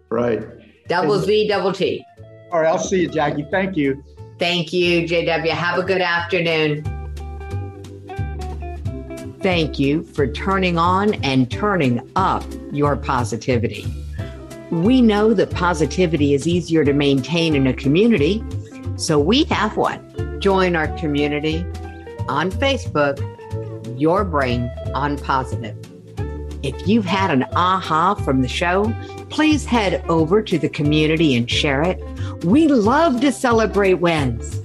Right. 0.09 0.43
Double 0.87 1.19
Z, 1.19 1.47
double 1.47 1.73
T. 1.73 2.05
All 2.51 2.61
right, 2.61 2.67
I'll 2.67 2.77
see 2.77 3.01
you, 3.01 3.09
Jackie. 3.09 3.45
Thank 3.49 3.75
you. 3.75 4.03
Thank 4.39 4.73
you, 4.73 5.07
JW. 5.07 5.49
Have 5.49 5.79
a 5.79 5.83
good 5.83 6.01
afternoon. 6.01 7.02
Thank 9.43 9.77
you 9.77 10.03
for 10.03 10.25
turning 10.25 10.77
on 10.77 11.15
and 11.15 11.51
turning 11.51 12.09
up 12.15 12.45
your 12.71 12.95
positivity. 12.95 13.85
We 14.71 15.01
know 15.01 15.33
that 15.33 15.51
positivity 15.51 16.33
is 16.33 16.47
easier 16.47 16.85
to 16.85 16.93
maintain 16.93 17.53
in 17.53 17.67
a 17.67 17.73
community, 17.73 18.41
so 18.95 19.19
we 19.19 19.43
have 19.45 19.75
one. 19.75 20.39
Join 20.39 20.77
our 20.77 20.87
community 20.97 21.65
on 22.29 22.51
Facebook, 22.51 23.19
Your 23.99 24.23
Brain 24.23 24.71
on 24.95 25.17
Positive. 25.17 25.75
If 26.63 26.87
you've 26.87 27.03
had 27.03 27.29
an 27.29 27.43
aha 27.53 28.15
from 28.15 28.43
the 28.43 28.47
show, 28.47 28.95
please 29.29 29.65
head 29.65 30.05
over 30.07 30.41
to 30.41 30.57
the 30.57 30.69
community 30.69 31.35
and 31.35 31.51
share 31.51 31.81
it. 31.81 32.01
We 32.45 32.69
love 32.69 33.19
to 33.19 33.31
celebrate 33.33 33.95
wins. 33.95 34.62